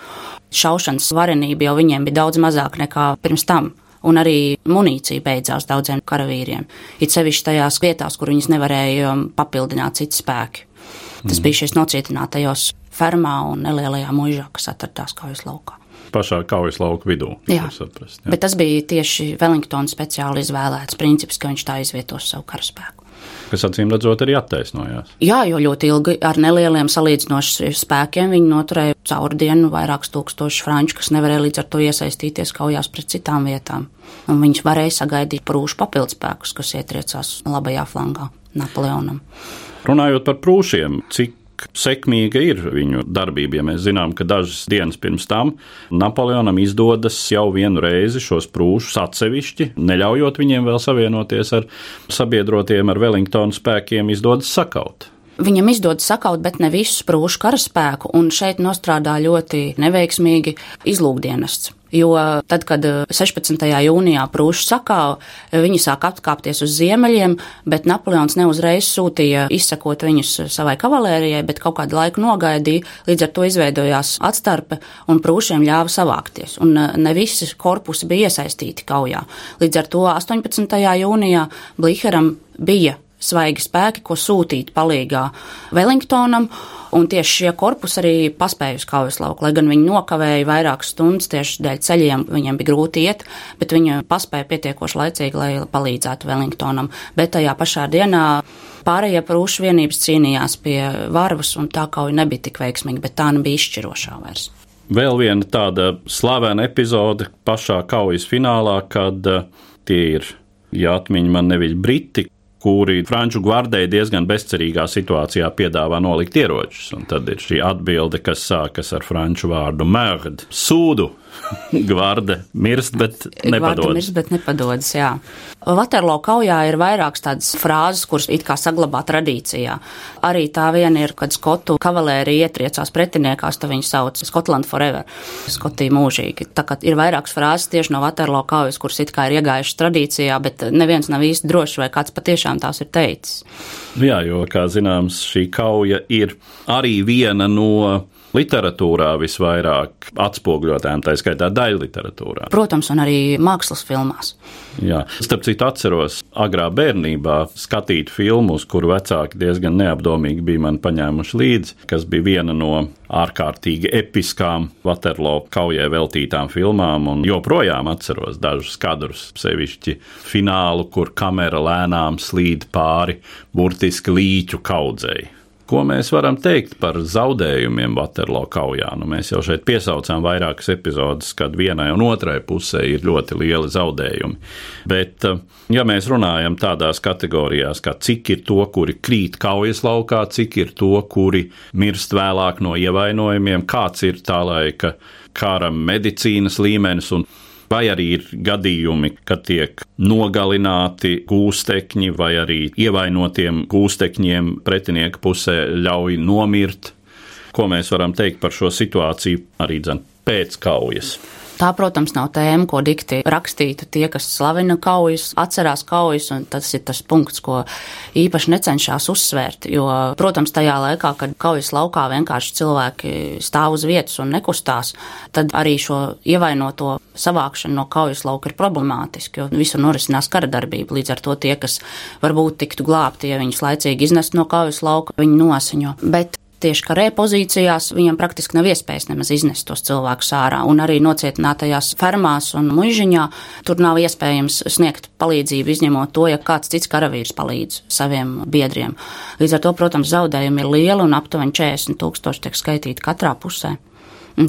Šaušanas 0.52 1.08
varenība 1.16 1.70
jau 1.70 1.78
viņiem 1.80 2.08
bija 2.08 2.20
daudz 2.24 2.42
mazāk 2.44 2.76
nekā 2.82 3.14
pirms 3.24 3.48
tam. 3.48 3.72
Un 4.02 4.18
arī 4.18 4.58
munīcija 4.66 5.22
beidzās 5.22 5.68
daudziem 5.70 6.02
karavīriem. 6.10 6.66
It 7.00 7.14
sevišķi 7.14 7.46
tajās 7.52 7.78
vietās, 7.84 8.18
kur 8.18 8.34
viņas 8.34 8.50
nevarēja 8.52 9.14
papildināt 9.38 10.02
citi 10.02 10.18
spēki. 10.18 10.66
Tas 11.22 11.38
mm. 11.38 11.44
bija 11.46 11.60
šis 11.62 11.78
nocietinātajos 11.78 12.72
fermā 12.92 13.38
un 13.52 13.62
nelielajā 13.68 14.10
mužā, 14.18 14.48
kas 14.58 14.74
atradās 14.74 15.14
kaujas 15.16 15.46
laukā 15.46 15.81
pašā 16.14 16.42
kaujas 16.50 16.80
lauka 16.82 17.10
vidū. 17.10 17.36
Jā. 17.52 17.70
Saprast, 17.74 18.22
jā. 18.24 18.32
Bet 18.34 18.44
tas 18.46 18.56
bija 18.60 18.82
tieši 18.94 19.36
Wellingtona 19.42 19.92
speciāli 19.92 20.44
izvēlēts 20.46 21.00
princips, 21.00 21.40
ka 21.42 21.52
viņš 21.52 21.68
tā 21.68 21.78
izvietos 21.86 22.30
savu 22.34 22.48
karaspēku. 22.50 23.02
Kas 23.52 23.66
acīm 23.68 23.92
redzot, 23.92 24.22
arī 24.24 24.34
attaisnojās. 24.40 25.10
Jā, 25.22 25.42
jo 25.50 25.60
ļoti 25.62 25.90
ilgi 25.92 26.14
ar 26.26 26.40
nelieliem 26.42 26.88
salīdzinošiem 26.90 27.74
spēkiem 27.76 28.32
viņi 28.32 28.48
noturēja 28.48 28.98
caur 29.12 29.36
dienu 29.38 29.68
vairākus 29.74 30.14
tūkstošus 30.14 30.64
franču, 30.66 30.98
kas 31.02 31.12
nevarēja 31.14 31.44
līdz 31.46 31.62
ar 31.62 31.68
to 31.68 31.82
iesaistīties 31.84 32.56
kaujās 32.56 32.90
pret 32.94 33.12
citām 33.12 33.50
vietām. 33.52 33.90
Un 34.32 34.40
viņš 34.42 34.64
varēja 34.66 34.96
sagaidīt 35.02 35.44
prūšu 35.48 35.78
papildspēkus, 35.84 36.56
kas 36.58 36.74
ietriecās 36.80 37.34
labajā 37.50 37.86
flangā 37.92 38.32
Napoleonam. 38.58 39.20
Runājot 39.88 40.26
par 40.28 40.40
prūšiem, 40.44 41.02
cik 41.12 41.36
cik 41.70 42.02
sekmīga 42.02 42.42
ir 42.42 42.62
viņu 42.74 43.06
darbība. 43.06 43.60
Ja 43.60 43.66
mēs 43.66 43.86
zinām, 43.86 44.16
ka 44.18 44.26
dažas 44.28 44.66
dienas 44.72 44.98
pirms 44.98 45.28
tam 45.30 45.56
Napoleonam 45.92 46.58
izdodas 46.62 47.18
jau 47.32 47.50
vienu 47.54 47.82
reizi 47.84 48.22
šos 48.24 48.50
prūšus 48.52 48.98
atsevišķi, 49.02 49.72
neļaujot 49.78 50.40
viņiem 50.42 50.68
vēl 50.68 50.80
savienoties 50.82 51.54
ar 51.58 51.68
sabiedrotiem, 52.12 52.90
ar 52.90 53.02
Wellingtonu 53.02 53.56
spēkiem, 53.56 54.12
izdodas 54.14 54.52
sakaut. 54.52 55.10
Viņam 55.42 55.72
izdodas 55.72 56.06
sakaut, 56.06 56.42
bet 56.44 56.60
ne 56.62 56.70
visu 56.70 57.06
prūšu 57.08 57.40
karaspēku, 57.42 58.12
un 58.18 58.30
šeit 58.34 58.60
nostrādā 58.62 59.16
ļoti 59.24 59.72
neveiksmīgi 59.82 60.58
izlūkdienests. 60.92 61.72
Jo 61.92 62.14
tad, 62.48 62.64
kad 62.64 62.86
16. 63.12 63.66
jūnijā 63.68 64.24
prūši 64.32 64.64
sakāva, 64.70 65.18
viņi 65.52 65.80
sāk 65.82 66.06
atkāpties 66.08 66.62
uz 66.64 66.78
ziemeļiem, 66.78 67.36
bet 67.68 67.90
Napoleons 67.90 68.38
neuzreiz 68.40 68.88
sūtīja 68.88 69.50
izsakot 69.52 70.06
viņus 70.08 70.54
savai 70.54 70.78
kavalērijai, 70.80 71.44
bet 71.48 71.60
kaut 71.60 71.80
kādu 71.82 72.00
laiku 72.00 72.24
nogaidīja, 72.24 72.86
līdz 73.10 73.28
ar 73.28 73.36
to 73.36 73.50
izveidojās 73.50 74.16
atstarpe 74.24 74.80
un 75.12 75.20
prūšiem 75.26 75.66
ļāva 75.68 75.92
savākties. 75.92 76.60
Un 76.64 76.78
ne 76.78 77.16
visi 77.18 77.50
korpusi 77.60 78.08
bija 78.08 78.32
iesaistīti 78.32 78.88
kaujā. 78.88 79.26
Līdz 79.60 79.84
ar 79.84 79.92
to 79.92 80.08
18. 80.16 80.82
jūnijā 81.04 81.48
Bliheram 81.82 82.38
bija 82.56 82.96
svaigi 83.22 83.64
spēki, 83.64 84.04
ko 84.06 84.18
sūtīt 84.20 84.72
palīgā 84.76 85.28
Wellingtonam, 85.76 86.48
un 86.98 87.08
tieši 87.12 87.36
šie 87.38 87.54
korpusi 87.58 88.00
arī 88.02 88.14
paspēja 88.36 88.80
uz 88.82 88.86
kaujas 88.90 89.20
lauku, 89.24 89.46
lai 89.46 89.54
gan 89.56 89.70
viņi 89.72 89.88
nokavēja 89.88 90.48
vairākas 90.50 90.92
stundas 90.96 91.32
tieši 91.32 91.64
dēļ 91.66 91.82
ceļiem, 91.88 92.26
viņiem 92.32 92.60
bija 92.60 92.72
grūti 92.72 93.06
iet, 93.08 93.26
bet 93.62 93.76
viņi 93.76 94.02
paspēja 94.12 94.50
pietiekoši 94.50 95.00
laicīgi, 95.04 95.40
lai 95.40 95.52
palīdzētu 95.72 96.30
Wellingtonam. 96.30 96.92
Bet 97.16 97.36
tajā 97.38 97.56
pašā 97.60 97.88
dienā 97.92 98.26
pārējie 98.88 99.22
prūšu 99.28 99.68
vienības 99.68 100.02
cīnījās 100.06 100.58
pie 100.64 100.80
varvas, 101.14 101.54
un 101.62 101.70
tā 101.72 101.88
kauja 101.94 102.18
nebija 102.24 102.50
tik 102.50 102.60
veiksmīga, 102.64 103.06
bet 103.06 103.18
tā 103.22 103.30
nebija 103.36 103.62
izšķirošā 103.62 104.18
vairs. 104.24 104.50
Vēl 104.92 105.16
viena 105.22 105.48
tāda 105.48 105.94
slavena 106.12 106.66
epizode 106.68 107.30
pašā 107.48 107.80
kaujas 107.88 108.26
finālā, 108.28 108.82
kad 108.92 109.28
uh, 109.30 109.46
tie 109.88 110.18
ir, 110.18 110.28
ja 110.76 110.98
atmiņa 111.00 111.32
man 111.32 111.48
neviļ, 111.54 111.78
briti, 111.80 112.26
kuri 112.62 113.02
franču 113.08 113.42
gvardei 113.42 113.88
diezgan 113.90 114.28
bezcerīgā 114.30 114.86
situācijā 114.90 115.50
piedāvā 115.58 116.02
nolikt 116.04 116.38
ieročus. 116.38 116.92
Un 116.98 117.08
tad 117.10 117.30
ir 117.32 117.42
šī 117.42 117.62
atbilde, 117.66 118.22
kas 118.22 118.44
sākas 118.46 118.94
ar 118.98 119.06
franču 119.08 119.50
vārdu 119.52 119.88
mērd, 119.88 120.46
sūdu. 120.50 121.10
Gvarde 121.90 122.42
mirst, 122.54 122.96
bet 122.98 123.28
nepadodas. 123.46 123.96
Mirst, 123.96 124.14
bet 124.16 124.32
nepadodas 124.34 124.92
jā. 124.96 125.14
Vaterlo 125.62 126.18
kaujā 126.26 126.58
ir 126.70 126.78
vairākas 126.82 127.24
tādas 127.26 127.52
frāzes, 127.60 128.08
kuras 128.10 128.28
it 128.34 128.44
kā 128.48 128.56
saglabā 128.58 129.04
tradīcijā. 129.08 129.78
Arī 130.26 130.48
tā 130.54 130.72
viena 130.74 131.04
ir, 131.06 131.14
kad 131.18 131.34
skotu 131.36 131.78
kavalērija 131.82 132.48
ietriecās 132.50 132.94
pretiniekās, 132.94 133.60
tā 133.62 133.70
viņi 133.70 133.86
sauc 133.86 134.22
Scotland 134.26 134.66
forever, 134.70 135.06
Skotija 135.52 135.94
mūžīgi. 135.94 136.50
Tā 136.58 136.66
kā 136.68 136.80
ir 136.86 136.98
vairākas 137.00 137.36
frāzes 137.38 137.70
tieši 137.74 137.94
no 137.94 138.02
Vaterlo 138.04 138.42
kaujas, 138.50 138.80
kuras 138.82 139.00
it 139.04 139.14
kā 139.14 139.28
ir 139.30 139.40
iegājušas 139.42 139.78
tradīcijā, 139.82 140.40
bet 140.42 140.66
neviens 140.74 141.12
nav 141.14 141.26
īsti 141.26 141.50
drošs, 141.52 141.78
vai 141.84 141.92
kāds 141.94 142.16
patiešām 142.16 142.62
tās 142.64 142.82
ir 142.82 142.90
teicis. 142.94 143.44
Jā, 144.02 144.22
jo, 144.26 144.42
kā 144.50 144.66
zināms, 144.72 145.22
šī 145.30 145.46
kauja 145.54 146.02
ir 146.10 146.36
arī 146.72 147.02
viena 147.06 147.50
no 147.52 148.08
literatūrā 148.36 149.12
visvairāk 149.22 150.12
atspoguļotām, 150.22 151.04
tā 151.06 151.16
skaitā 151.20 151.52
daļu 151.54 151.82
literatūrā. 151.84 152.50
Protams, 152.54 152.92
un 152.94 153.04
arī 153.04 153.18
mākslas 153.42 153.84
filmās. 153.88 154.36
Jā, 154.84 155.04
starp 155.20 155.44
citu, 155.48 155.66
atceros 155.68 156.22
agrā 156.32 156.70
bērnībā 156.74 157.44
skatīt 157.60 158.12
filmu, 158.14 158.56
uz 158.60 158.66
kuru 158.70 158.94
vecāki 158.94 159.40
diezgan 159.42 159.76
neapdomīgi 159.82 160.46
bija 160.48 160.64
man 160.68 160.80
paņēmuši 160.84 161.42
līdzi, 161.42 161.78
kas 161.92 162.08
bija 162.10 162.28
viena 162.30 162.56
no 162.56 162.72
ārkārtīgi 163.12 163.92
episkām 164.00 164.70
Waterloo 164.88 165.44
kaujai 165.52 165.90
veltītām 165.92 166.48
filmām, 166.54 167.10
un 167.12 167.26
joprojām 167.28 167.92
atceros 167.92 168.40
dažus 168.42 168.80
kadrus, 168.82 169.28
sevišķi 169.42 169.98
finālu, 170.32 170.88
kur 170.94 171.12
kamera 171.12 171.60
lēnām 171.60 172.22
slīd 172.22 172.70
pāri 172.72 173.20
burtiski 173.56 174.16
līķu 174.16 174.64
kaudzei 174.64 175.30
Ko 175.72 175.86
mēs 175.88 176.10
varam 176.12 176.36
teikt 176.36 176.74
par 176.84 176.98
zaudējumiem 177.00 177.94
Waterloo 177.96 178.44
kaujā? 178.52 178.90
Nu, 179.00 179.06
mēs 179.08 179.30
jau 179.32 179.40
šeit 179.46 179.62
piesaucām 179.64 180.20
vairākas 180.26 180.68
epizodes, 180.74 181.30
kad 181.40 181.54
vienai 181.56 181.86
un 181.94 182.04
otrai 182.04 182.42
pusē 182.44 182.82
ir 182.84 183.06
ļoti 183.08 183.38
lieli 183.40 183.70
zaudējumi. 183.72 184.52
Bet, 184.92 185.24
eh, 185.24 185.40
ja 185.72 185.86
mēs 185.88 186.10
runājam 186.12 186.58
tādās 186.60 187.00
kategorijās, 187.00 187.80
kā 187.80 187.94
cik 187.96 188.34
ir 188.36 188.42
to, 188.50 188.60
kuri 188.68 188.98
krīt 189.00 189.38
kaujas 189.40 189.80
laukā, 189.88 190.26
cik 190.28 190.58
ir 190.58 190.74
to, 190.76 190.92
kuri 191.08 191.46
mirst 191.72 192.12
vēlāk 192.12 192.60
no 192.60 192.76
ievainojumiem, 192.76 193.64
kāds 193.64 194.04
ir 194.04 194.20
tā 194.20 194.44
laika 194.44 194.98
kara 195.32 195.72
medicīnas 195.72 196.60
līmenis 196.60 197.14
un 197.16 197.24
vai 197.72 197.86
arī 197.92 198.08
ir 198.18 198.30
gadījumi, 198.46 199.14
kad 199.28 199.46
tiek 199.48 199.84
nogalināti 200.02 201.22
gūstekņi, 201.30 202.12
vai 202.18 202.34
arī 202.44 202.62
ievainotiem 202.76 203.66
gūstekņiem 203.72 204.58
pretinieka 204.68 205.22
pusē 205.24 205.58
ļauj 205.80 206.20
nomirt. 206.22 206.94
Ko 207.56 207.68
mēs 207.72 207.92
varam 207.92 208.16
teikt 208.16 208.40
par 208.44 208.56
šo 208.56 208.72
situāciju 208.72 209.44
arī 209.64 209.82
dzen, 209.84 210.04
pēc 210.28 210.60
kaujas? 210.64 211.16
Tā, 211.62 211.68
protams, 211.78 212.16
nav 212.18 212.32
tēma, 212.34 212.66
ko 212.66 212.80
dikti 212.82 213.20
rakstītu 213.30 213.86
tie, 213.94 214.08
kas 214.10 214.26
slavina 214.34 214.80
kaujas, 214.82 215.28
atcerās 215.38 215.84
kaujas, 215.86 216.32
un 216.34 216.48
tas 216.50 216.66
ir 216.74 216.82
tas 216.88 217.04
punkts, 217.06 217.38
ko 217.46 217.60
īpaši 218.18 218.54
necenšas 218.56 219.06
uzsvērt. 219.14 219.68
Jo, 219.70 219.86
protams, 220.18 220.56
tajā 220.56 220.80
laikā, 220.82 221.14
kad 221.20 221.38
kaujas 221.38 221.70
laukā 221.78 222.08
vienkārši 222.16 222.58
cilvēki 222.58 223.14
stāv 223.46 223.78
uz 223.78 223.86
vietas 223.86 224.18
un 224.24 224.34
nekustās, 224.34 224.96
tad 225.38 225.54
arī 225.54 225.76
šo 225.78 226.02
ievainoto 226.26 226.96
savākšana 227.14 227.78
no 227.78 227.86
kaujas 227.94 228.26
lauka 228.26 228.50
ir 228.50 228.58
problemātiski, 228.58 229.44
jo 229.44 229.50
visur 229.54 229.86
norisinās 229.86 230.34
kara 230.34 230.50
darbība. 230.50 230.98
Līdz 230.98 231.14
ar 231.14 231.22
to 231.22 231.38
tie, 231.46 231.54
kas 231.62 231.78
varbūt 232.26 232.58
tiktu 232.66 232.90
glābti, 232.90 233.30
ja 233.30 233.38
viņus 233.38 233.62
laicīgi 233.62 234.10
iznest 234.10 234.34
no 234.34 234.50
kaujas 234.50 234.82
lauka, 234.82 235.14
viņi 235.22 235.38
nosiņo. 235.46 236.00
Bet 236.02 236.41
tieši 236.62 236.86
karē 236.86 237.08
pozīcijās 237.18 237.92
viņam 237.98 238.18
praktiski 238.20 238.58
nav 238.58 238.70
iespējas 238.72 239.10
nemaz 239.10 239.32
iznest 239.34 239.68
tos 239.70 239.84
cilvēkus 239.88 240.32
ārā. 240.38 240.62
Un 240.70 240.82
arī 240.84 241.00
nocietinātajās 241.04 241.94
fermās 242.00 242.52
un 242.58 242.72
muižiņā 242.76 243.28
tur 243.68 243.84
nav 243.84 244.00
iespējams 244.02 244.62
sniegt 244.72 245.12
palīdzību, 245.22 245.76
izņemot 245.76 246.14
to, 246.16 246.28
ja 246.32 246.40
kāds 246.42 246.72
cits 246.72 246.92
karavīrs 246.92 247.36
palīdz 247.38 247.84
saviem 247.92 248.42
biedriem. 248.52 248.98
Līdz 249.42 249.58
ar 249.58 249.66
to, 249.66 249.76
protams, 249.78 250.12
zaudējumi 250.14 250.64
ir 250.64 250.74
lieli 250.76 251.06
un 251.06 251.18
aptuveni 251.18 251.56
40 251.58 252.00
tūkstoši 252.02 252.48
tiek 252.48 252.60
skaitīti 252.60 253.06
katrā 253.06 253.36
pusē. 253.38 253.78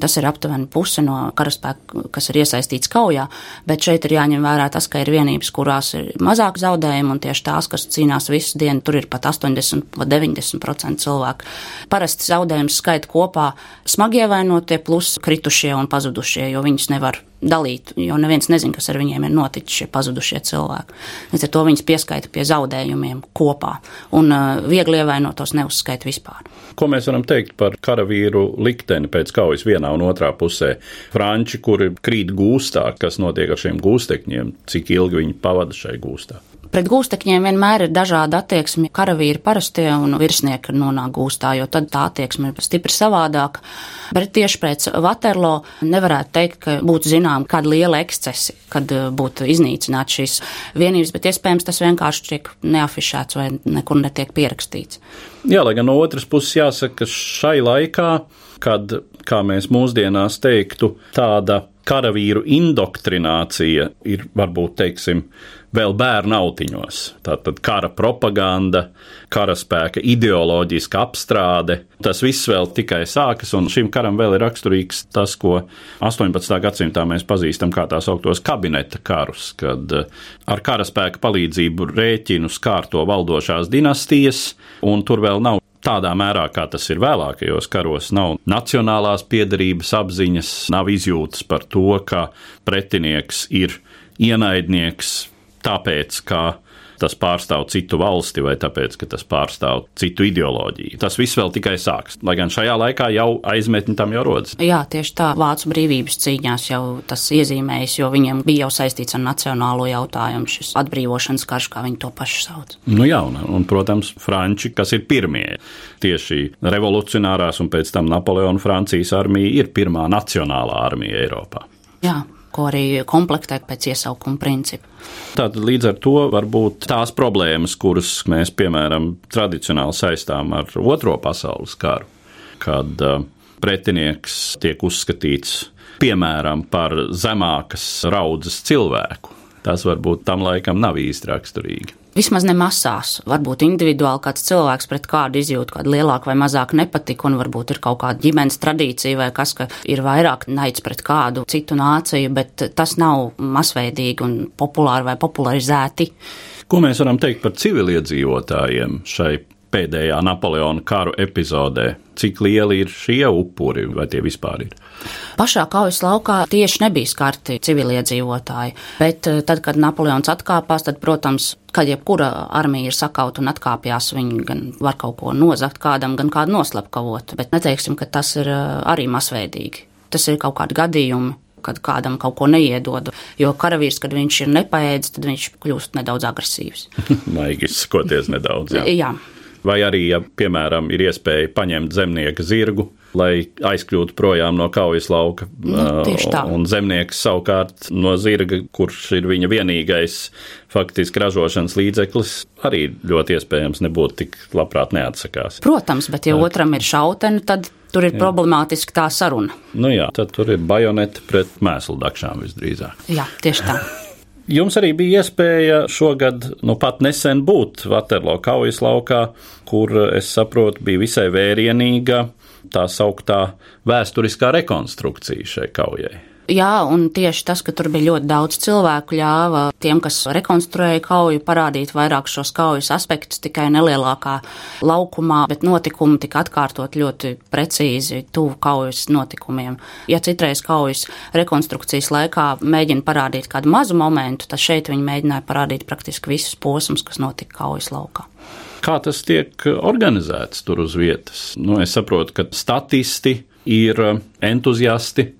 Tas 0.02 0.16
ir 0.18 0.26
aptuveni 0.28 0.68
puse 0.70 1.02
no 1.04 1.16
karaspēka, 1.36 2.06
kas 2.14 2.30
ir 2.30 2.40
iesaistīts 2.42 2.90
kaujā, 2.92 3.26
bet 3.68 3.88
šeit 3.88 4.06
ir 4.06 4.16
jāņem 4.18 4.44
vērā 4.44 4.68
tas, 4.72 4.88
ka 4.90 5.02
ir 5.02 5.10
vienības, 5.12 5.50
kurās 5.54 5.92
ir 5.98 6.12
mazāk 6.22 6.60
zaudējumu, 6.62 7.16
un 7.16 7.22
tieši 7.22 7.46
tās, 7.48 7.68
kas 7.72 7.88
cīnās 7.92 8.30
visu 8.32 8.60
dienu, 8.62 8.84
tur 8.84 9.00
ir 9.00 9.10
pat 9.12 9.30
80 9.32 9.98
vai 9.98 10.08
90% 10.10 11.02
cilvēku. 11.02 11.50
Parasti 11.92 12.30
zaudējums 12.30 12.78
skaita 12.82 13.10
kopā 13.10 13.52
smagi 13.88 14.22
ievainotie 14.22 14.80
plus 14.84 15.16
kritušie 15.22 15.74
un 15.76 15.90
pazudušie, 15.90 16.48
jo 16.54 16.64
viņus 16.64 16.90
nevar 16.94 17.22
dalīt, 17.42 17.92
jo 17.98 18.16
neviens 18.20 18.48
nezina, 18.52 18.74
kas 18.76 18.88
ar 18.92 18.98
viņiem 19.00 19.26
ir 19.26 19.34
noticis, 19.34 19.82
šie 19.82 19.88
pazudušie 19.92 20.40
cilvēki. 20.48 20.98
Līdz 21.32 21.46
ar 21.46 21.52
to 21.56 21.64
viņus 21.68 21.84
pieskaita 21.88 22.30
pie 22.32 22.44
zaudējumiem 22.48 23.24
kopā, 23.36 23.76
un 24.18 24.30
uh, 24.32 24.62
viegli 24.68 25.00
ievainotos 25.02 25.54
neuzskaita 25.58 26.08
vispār. 26.08 26.46
Ko 26.78 26.88
mēs 26.90 27.08
varam 27.10 27.26
teikt 27.28 27.56
par 27.60 27.76
karavīru 27.82 28.46
likteni 28.62 29.10
pēc 29.12 29.34
kaujas 29.34 29.66
vienā 29.68 29.90
un 29.92 30.06
otrā 30.06 30.32
pusē? 30.38 30.76
Franči, 31.12 31.60
kuri 31.64 31.92
krīt 32.00 32.32
gūstā, 32.36 32.86
kas 33.00 33.20
notiek 33.22 33.52
ar 33.52 33.60
šiem 33.60 33.82
gūstekņiem, 33.82 34.56
cik 34.70 34.94
ilgi 34.94 35.20
viņi 35.20 35.38
pavada 35.42 35.76
šai 35.76 35.98
gūstā? 36.02 36.40
Pret 36.72 36.86
gūstekņiem 36.88 37.44
vienmēr 37.44 37.82
ir 37.84 37.90
dažāda 37.92 38.38
attieksme. 38.40 38.88
Karavīri 38.96 39.42
parastie 39.44 39.90
un 39.92 40.16
virsnieki 40.16 40.72
nonāk 40.72 41.10
gūstā, 41.18 41.50
jo 41.58 41.66
tad 41.68 41.90
tā 41.92 42.06
attieksme 42.08 42.48
ir 42.48 42.64
stipri 42.64 42.94
savādāka. 42.94 43.60
Bet 44.16 44.30
tieši 44.38 44.60
pēc 44.62 44.86
Waterlo 45.04 45.50
nevarētu 45.84 46.32
teikt, 46.32 46.56
ka 46.64 46.78
būtu 46.80 47.12
zinām 47.12 47.44
kāda 47.48 47.74
liela 47.74 48.00
ekscesi, 48.00 48.56
kad 48.72 48.88
eh, 48.88 49.10
būtu 49.12 49.44
iznīcināts 49.52 50.16
šīs 50.16 50.38
vienības, 50.80 51.12
bet 51.12 51.28
iespējams 51.28 51.68
tas 51.68 51.82
vienkārši 51.84 52.24
tiek 52.30 52.48
neafišēts 52.64 53.36
vai 53.36 53.50
nekur 53.68 54.00
netiek 54.00 54.32
pierakstīts. 54.32 55.02
Jā, 55.44 55.60
lai 55.66 55.76
gan 55.76 55.90
no 55.90 55.98
otras 56.00 56.24
puses 56.24 56.56
jāsaka, 56.56 57.02
ka 57.02 57.10
šai 57.12 57.58
laikā, 57.60 58.10
kad, 58.64 58.96
kā 59.28 59.42
mēs 59.46 59.70
mūsdienās 59.72 60.40
teiktu, 60.42 60.96
tāda 61.16 61.62
karavīru 61.88 62.44
indoktrinācija 62.46 63.88
ir 64.08 64.24
varbūt, 64.38 64.76
teiksim, 64.78 65.24
vēl 65.74 65.94
bērnu 65.96 66.36
autiņos. 66.36 66.98
Tātad 67.24 67.58
kara 67.64 67.88
propaganda, 67.96 68.84
karaspēka 69.32 70.02
ideoloģiska 70.12 71.00
apstrāde. 71.00 71.78
Tas 72.04 72.22
viss 72.22 72.48
vēl 72.50 72.68
tikai 72.76 73.02
sākas, 73.08 73.54
un 73.58 73.70
šim 73.72 73.88
karam 73.92 74.20
vēl 74.20 74.36
ir 74.36 74.44
raksturīgs 74.44 75.06
tas, 75.14 75.34
ko 75.40 75.62
18. 76.04 76.58
gadsimtā 76.62 77.06
mēs 77.08 77.26
pazīstam 77.28 77.72
kā 77.74 77.88
tā 77.90 78.02
sauktos 78.04 78.42
kabineta 78.44 79.00
karus, 79.02 79.52
kad 79.58 79.96
eh, 79.96 80.22
ar 80.46 80.62
karaspēka 80.64 81.22
palīdzību 81.24 81.90
rēķinu 81.94 82.52
skārto 82.52 83.06
valdošās 83.08 83.72
dinastijas, 83.72 84.52
un 84.86 85.06
tur 85.08 85.24
vēl 85.24 85.42
nav 85.42 85.62
tādā 85.84 86.12
mērā, 86.18 86.46
kā 86.54 86.66
tas 86.70 86.86
ir 86.92 87.00
vēlākajos 87.02 87.68
karos, 87.72 88.10
nav 88.14 88.38
nacionālās 88.48 89.24
piedarības 89.28 89.92
apziņas, 89.98 90.52
nav 90.74 90.90
izjūtas 90.92 91.44
par 91.48 91.66
to, 91.68 91.98
ka 92.06 92.28
pretinieks 92.68 93.46
ir 93.50 93.78
ienaidnieks, 94.22 95.14
tāpēc, 95.66 96.22
ka 96.28 96.42
tas 97.02 97.16
pārstāv 97.18 97.66
citu 97.72 97.98
valsti 98.00 98.44
vai 98.44 98.54
tāpēc, 98.60 98.96
ka 99.00 99.08
tas 99.14 99.24
pārstāv 99.28 99.86
citu 99.98 100.26
ideoloģiju. 100.28 101.00
Tas 101.02 101.18
viss 101.20 101.38
vēl 101.38 101.52
tikai 101.54 101.74
sāks, 101.80 102.18
lai 102.24 102.36
gan 102.38 102.52
šajā 102.52 102.76
laikā 102.84 103.10
jau 103.14 103.28
aizmetni 103.52 103.96
tam 103.98 104.14
jau 104.14 104.24
rodas. 104.26 104.56
Jā, 104.62 104.82
tieši 104.90 105.14
tā 105.18 105.32
Vācu 105.38 105.72
brīvības 105.72 106.18
cīņās 106.22 106.68
jau 106.70 106.82
tas 107.08 107.24
iezīmējas, 107.34 107.98
jo 108.00 108.10
viņiem 108.12 108.44
bija 108.46 108.66
jau 108.66 108.72
saistīts 108.78 109.16
ar 109.18 109.24
nacionālo 109.24 109.88
jautājumu 109.90 110.50
šis 110.50 110.74
atbrīvošanas 110.82 111.46
karš, 111.48 111.70
kā 111.72 111.84
viņi 111.86 112.00
to 112.04 112.12
paši 112.14 112.44
sauc. 112.46 112.76
Nu 112.90 113.06
jā, 113.08 113.22
un, 113.26 113.40
un 113.56 113.66
protams, 113.68 114.12
Franči, 114.22 114.72
kas 114.76 114.94
ir 114.96 115.06
pirmie, 115.10 115.58
tieši 116.02 116.42
revolucionārās 116.62 117.62
un 117.62 117.70
pēc 117.72 117.94
tam 117.94 118.10
Napoleona 118.10 118.62
Francijas 118.62 119.14
armija 119.16 119.62
ir 119.62 119.72
pirmā 119.74 120.08
nacionālā 120.12 120.84
armija 120.86 121.24
Eiropā. 121.24 121.66
Jā, 122.02 122.20
ko 122.52 122.68
arī 122.70 122.84
komplektē 123.08 123.58
pēc 123.66 123.90
iesaukuma 123.92 124.40
principa. 124.40 124.88
Tātad 125.34 125.58
līdz 125.64 125.90
ar 125.90 126.00
to 126.04 126.16
varbūt 126.32 126.86
tās 126.90 127.14
problēmas, 127.16 127.74
kuras 127.80 128.14
mēs, 128.30 128.52
piemēram, 128.54 129.14
tradicionāli 129.32 129.96
saistām 129.96 130.54
ar 130.56 130.70
Otro 130.78 131.16
pasaules 131.22 131.74
karu, 131.80 132.06
kad 132.62 133.02
uh, 133.02 133.24
pretinieks 133.62 134.58
tiek 134.62 134.82
uzskatīts 134.84 135.72
piemēram 136.02 136.64
par 136.70 136.94
zemākas 137.14 137.84
raudzes 138.10 138.58
cilvēku, 138.66 139.34
tas 139.66 139.84
varbūt 139.86 140.24
tam 140.28 140.44
laikam 140.44 140.80
nav 140.82 140.98
īsti 141.00 141.30
raksturīgi. 141.30 141.98
Vismaz 142.12 142.44
ne 142.44 142.52
masās. 142.52 143.14
Varbūt 143.24 143.62
individuāli 143.64 144.20
kāds 144.26 144.44
cilvēks 144.44 144.88
pret 144.90 145.06
kādu 145.08 145.40
izjūt 145.40 145.70
kādu 145.72 145.94
lielāku 145.94 146.28
vai 146.28 146.36
mazāku 146.42 146.76
nepatiku, 146.76 147.30
un 147.30 147.38
varbūt 147.40 147.72
ir 147.72 147.80
kaut 147.84 148.02
kāda 148.02 148.20
ģimenes 148.20 148.60
tradīcija 148.60 149.16
vai 149.16 149.30
kas, 149.32 149.54
ka 149.56 149.68
ir 149.88 150.04
vairāk 150.04 150.44
naids 150.52 150.84
pret 150.84 151.00
kādu 151.06 151.46
citu 151.48 151.78
nāciju, 151.78 152.34
bet 152.36 152.66
tas 152.76 152.98
nav 153.00 153.30
masveidīgi 153.40 154.26
un 154.26 154.36
populāri 154.60 155.08
vai 155.08 155.16
popularizēti. 155.20 156.10
Ko 156.68 156.82
mēs 156.84 157.00
varam 157.00 157.20
teikt 157.20 157.40
par 157.44 157.56
civiliedzīvotājiem 157.56 159.00
šai 159.08 159.32
pēdējā 159.72 160.20
Napoleona 160.24 160.84
karu 160.84 161.14
epizodē? 161.18 161.94
Cik 162.18 162.42
lieli 162.44 162.82
ir 162.82 162.92
šie 162.92 163.24
upuri, 163.26 163.86
vai 163.88 164.04
tie 164.12 164.20
vispār 164.24 164.66
ir? 164.66 164.74
Pašā 165.38 165.64
kaujas 165.72 166.02
laukā 166.04 166.42
tieši 166.52 166.82
nebija 166.84 167.08
skarti 167.08 167.56
civiliedzīvotāji, 167.64 168.74
bet 169.00 169.28
eh, 169.30 169.40
tad, 169.48 169.62
kad 169.64 169.80
Napoleons 169.80 170.28
atkāpās, 170.30 170.84
tad, 170.86 171.00
protams, 171.02 171.54
kad 171.72 171.88
jebkura 171.88 172.28
armija 172.52 172.92
ir 172.92 172.96
sakauta 172.96 173.42
un 173.42 173.50
atkāpjas, 173.52 174.12
viņi 174.16 174.44
gan 174.48 174.66
var 174.82 174.98
kaut 175.00 175.18
ko 175.22 175.32
nozagt 175.36 175.80
kādam, 175.82 176.18
gan 176.20 176.30
kādu 176.32 176.58
noslepkavot, 176.58 177.34
bet 177.38 177.54
neteiksim, 177.56 177.96
ka 177.98 178.06
tas 178.06 178.36
ir 178.36 178.52
eh, 178.52 178.66
arī 178.92 179.08
masveidīgi. 179.10 179.88
Tas 180.12 180.28
ir 180.28 180.36
kaut 180.36 180.58
kādi 180.60 180.76
gadījumi, 180.76 181.32
kad 181.62 181.78
kādam 181.82 182.18
kaut 182.20 182.36
ko 182.40 182.48
neiedod. 182.50 183.12
Jo 183.40 183.52
karavīrs, 183.58 184.00
kad 184.02 184.14
viņš 184.16 184.40
ir 184.44 184.50
nepaēdis, 184.58 185.14
tad 185.16 185.28
viņš 185.30 185.46
kļūst 185.62 185.96
nedaudz 185.98 186.26
agresīvs. 186.28 186.88
Maigi 187.36 187.70
izsakoties 187.70 188.30
nedaudz. 188.32 188.76
Jā. 188.76 188.84
jā. 188.90 189.12
Vai 189.66 189.78
arī, 189.86 190.06
ja, 190.10 190.18
piemēram, 190.18 190.90
ir 190.94 191.06
iespēja 191.06 191.50
paņemt 191.54 191.94
zemnieka 191.94 192.42
zirgu, 192.46 192.88
lai 193.18 193.46
aizkļūtu 193.68 194.16
projām 194.18 194.56
no 194.58 194.68
kaujas 194.72 195.08
lauka, 195.12 195.46
Nu, 195.62 196.54
un 196.54 196.64
zemnieks 196.68 197.20
savukārt 197.22 197.90
no 197.94 198.16
zirga, 198.20 198.62
kurš 198.74 199.04
ir 199.18 199.28
viņa 199.30 199.50
vienīgais 199.52 200.16
faktiski 200.72 201.22
ražošanas 201.22 201.76
līdzeklis, 201.78 202.34
arī 202.66 202.86
ļoti 203.08 203.36
iespējams 203.36 203.84
nebūtu 203.84 204.18
tik 204.24 204.38
labprāt 204.56 204.94
neatsakās. 204.96 205.60
Protams, 205.64 206.08
bet 206.12 206.30
ja 206.30 206.38
otram 206.40 206.74
ir 206.78 206.86
šauteni, 206.86 207.44
tad 207.46 207.68
tur 207.92 208.08
ir 208.08 208.16
problemātiski 208.18 208.96
tā 208.96 209.08
saruna. 209.12 209.54
Nu 209.76 209.92
jā, 209.92 210.08
tad 210.16 210.32
tur 210.34 210.54
ir 210.54 210.62
bajoneti 210.64 211.24
pret 211.28 211.60
mēslu 211.64 211.98
dakšām 212.02 212.46
visdrīzāk. 212.46 213.04
Jā, 213.12 213.28
tieši 213.44 213.68
tā. 213.68 213.76
Jums 214.52 214.74
arī 214.76 214.90
bija 214.92 215.22
iespēja 215.22 215.76
šogad, 215.88 216.50
nu 216.60 216.74
pat 216.80 216.98
nesen 217.04 217.40
būt 217.48 217.86
Vaterlo 217.88 218.34
kaujas 218.44 218.82
laukā, 218.84 219.22
kur, 219.68 219.94
es 220.12 220.28
saprotu, 220.28 220.82
bija 220.84 221.00
visai 221.00 221.30
vērienīga 221.32 222.26
tā 222.74 222.84
sauktā 222.90 223.40
vēsturiskā 223.88 224.52
rekonstrukcija 224.58 225.48
šai 225.54 225.70
kaujai. 225.72 226.31
Jā, 226.52 226.82
un 226.84 227.06
tieši 227.14 227.46
tas, 227.48 227.62
ka 227.64 227.72
tur 227.72 227.88
bija 227.92 228.10
ļoti 228.10 228.28
daudz 228.28 228.58
cilvēku, 228.60 229.16
ļāva 229.16 229.62
tiem, 229.80 230.02
kas 230.04 230.18
rekonstruēja 230.36 231.00
kauju, 231.06 231.40
parādīt 231.46 231.94
vairāk 231.96 232.28
šos 232.28 232.50
kaujas 232.52 232.90
aspektus 232.92 233.40
tikai 233.40 233.70
nelielākā 233.72 234.34
laukumā, 234.84 235.46
bet 235.48 235.64
notikumi 235.64 236.20
tika 236.20 236.42
atkārtot 236.44 236.98
ļoti 237.00 237.32
precīzi 237.52 238.26
tuvu 238.36 238.58
kaujas 238.60 239.06
notikumiem. 239.08 239.78
Ja 240.12 240.20
citreiz 240.20 240.60
kaujas 240.66 241.06
rekonstrukcijas 241.32 242.12
laikā 242.12 242.46
mēģina 242.60 243.06
parādīt 243.06 243.48
kādu 243.48 243.72
mazu 243.72 243.96
momentu, 243.96 244.50
tad 244.50 244.60
šeit 244.60 244.92
viņi 244.92 245.08
mēģināja 245.08 245.48
parādīt 245.48 245.88
praktiski 245.88 246.34
visus 246.34 246.58
posmus, 246.60 247.06
kas 247.06 247.22
notika 247.22 247.62
kaujas 247.62 247.88
laukā. 247.94 248.28
Kā 248.84 248.98
tas 249.00 249.24
tiek 249.24 249.70
organizēts 249.72 250.66
tur 250.66 250.84
uz 250.84 250.98
vietas? 251.00 251.52
Nu, 251.56 251.80
es 251.80 251.94
saprotu, 251.96 252.42
ka 252.42 252.50
statisti 252.52 253.38
ir 253.64 254.02
entuziasti 254.42 255.30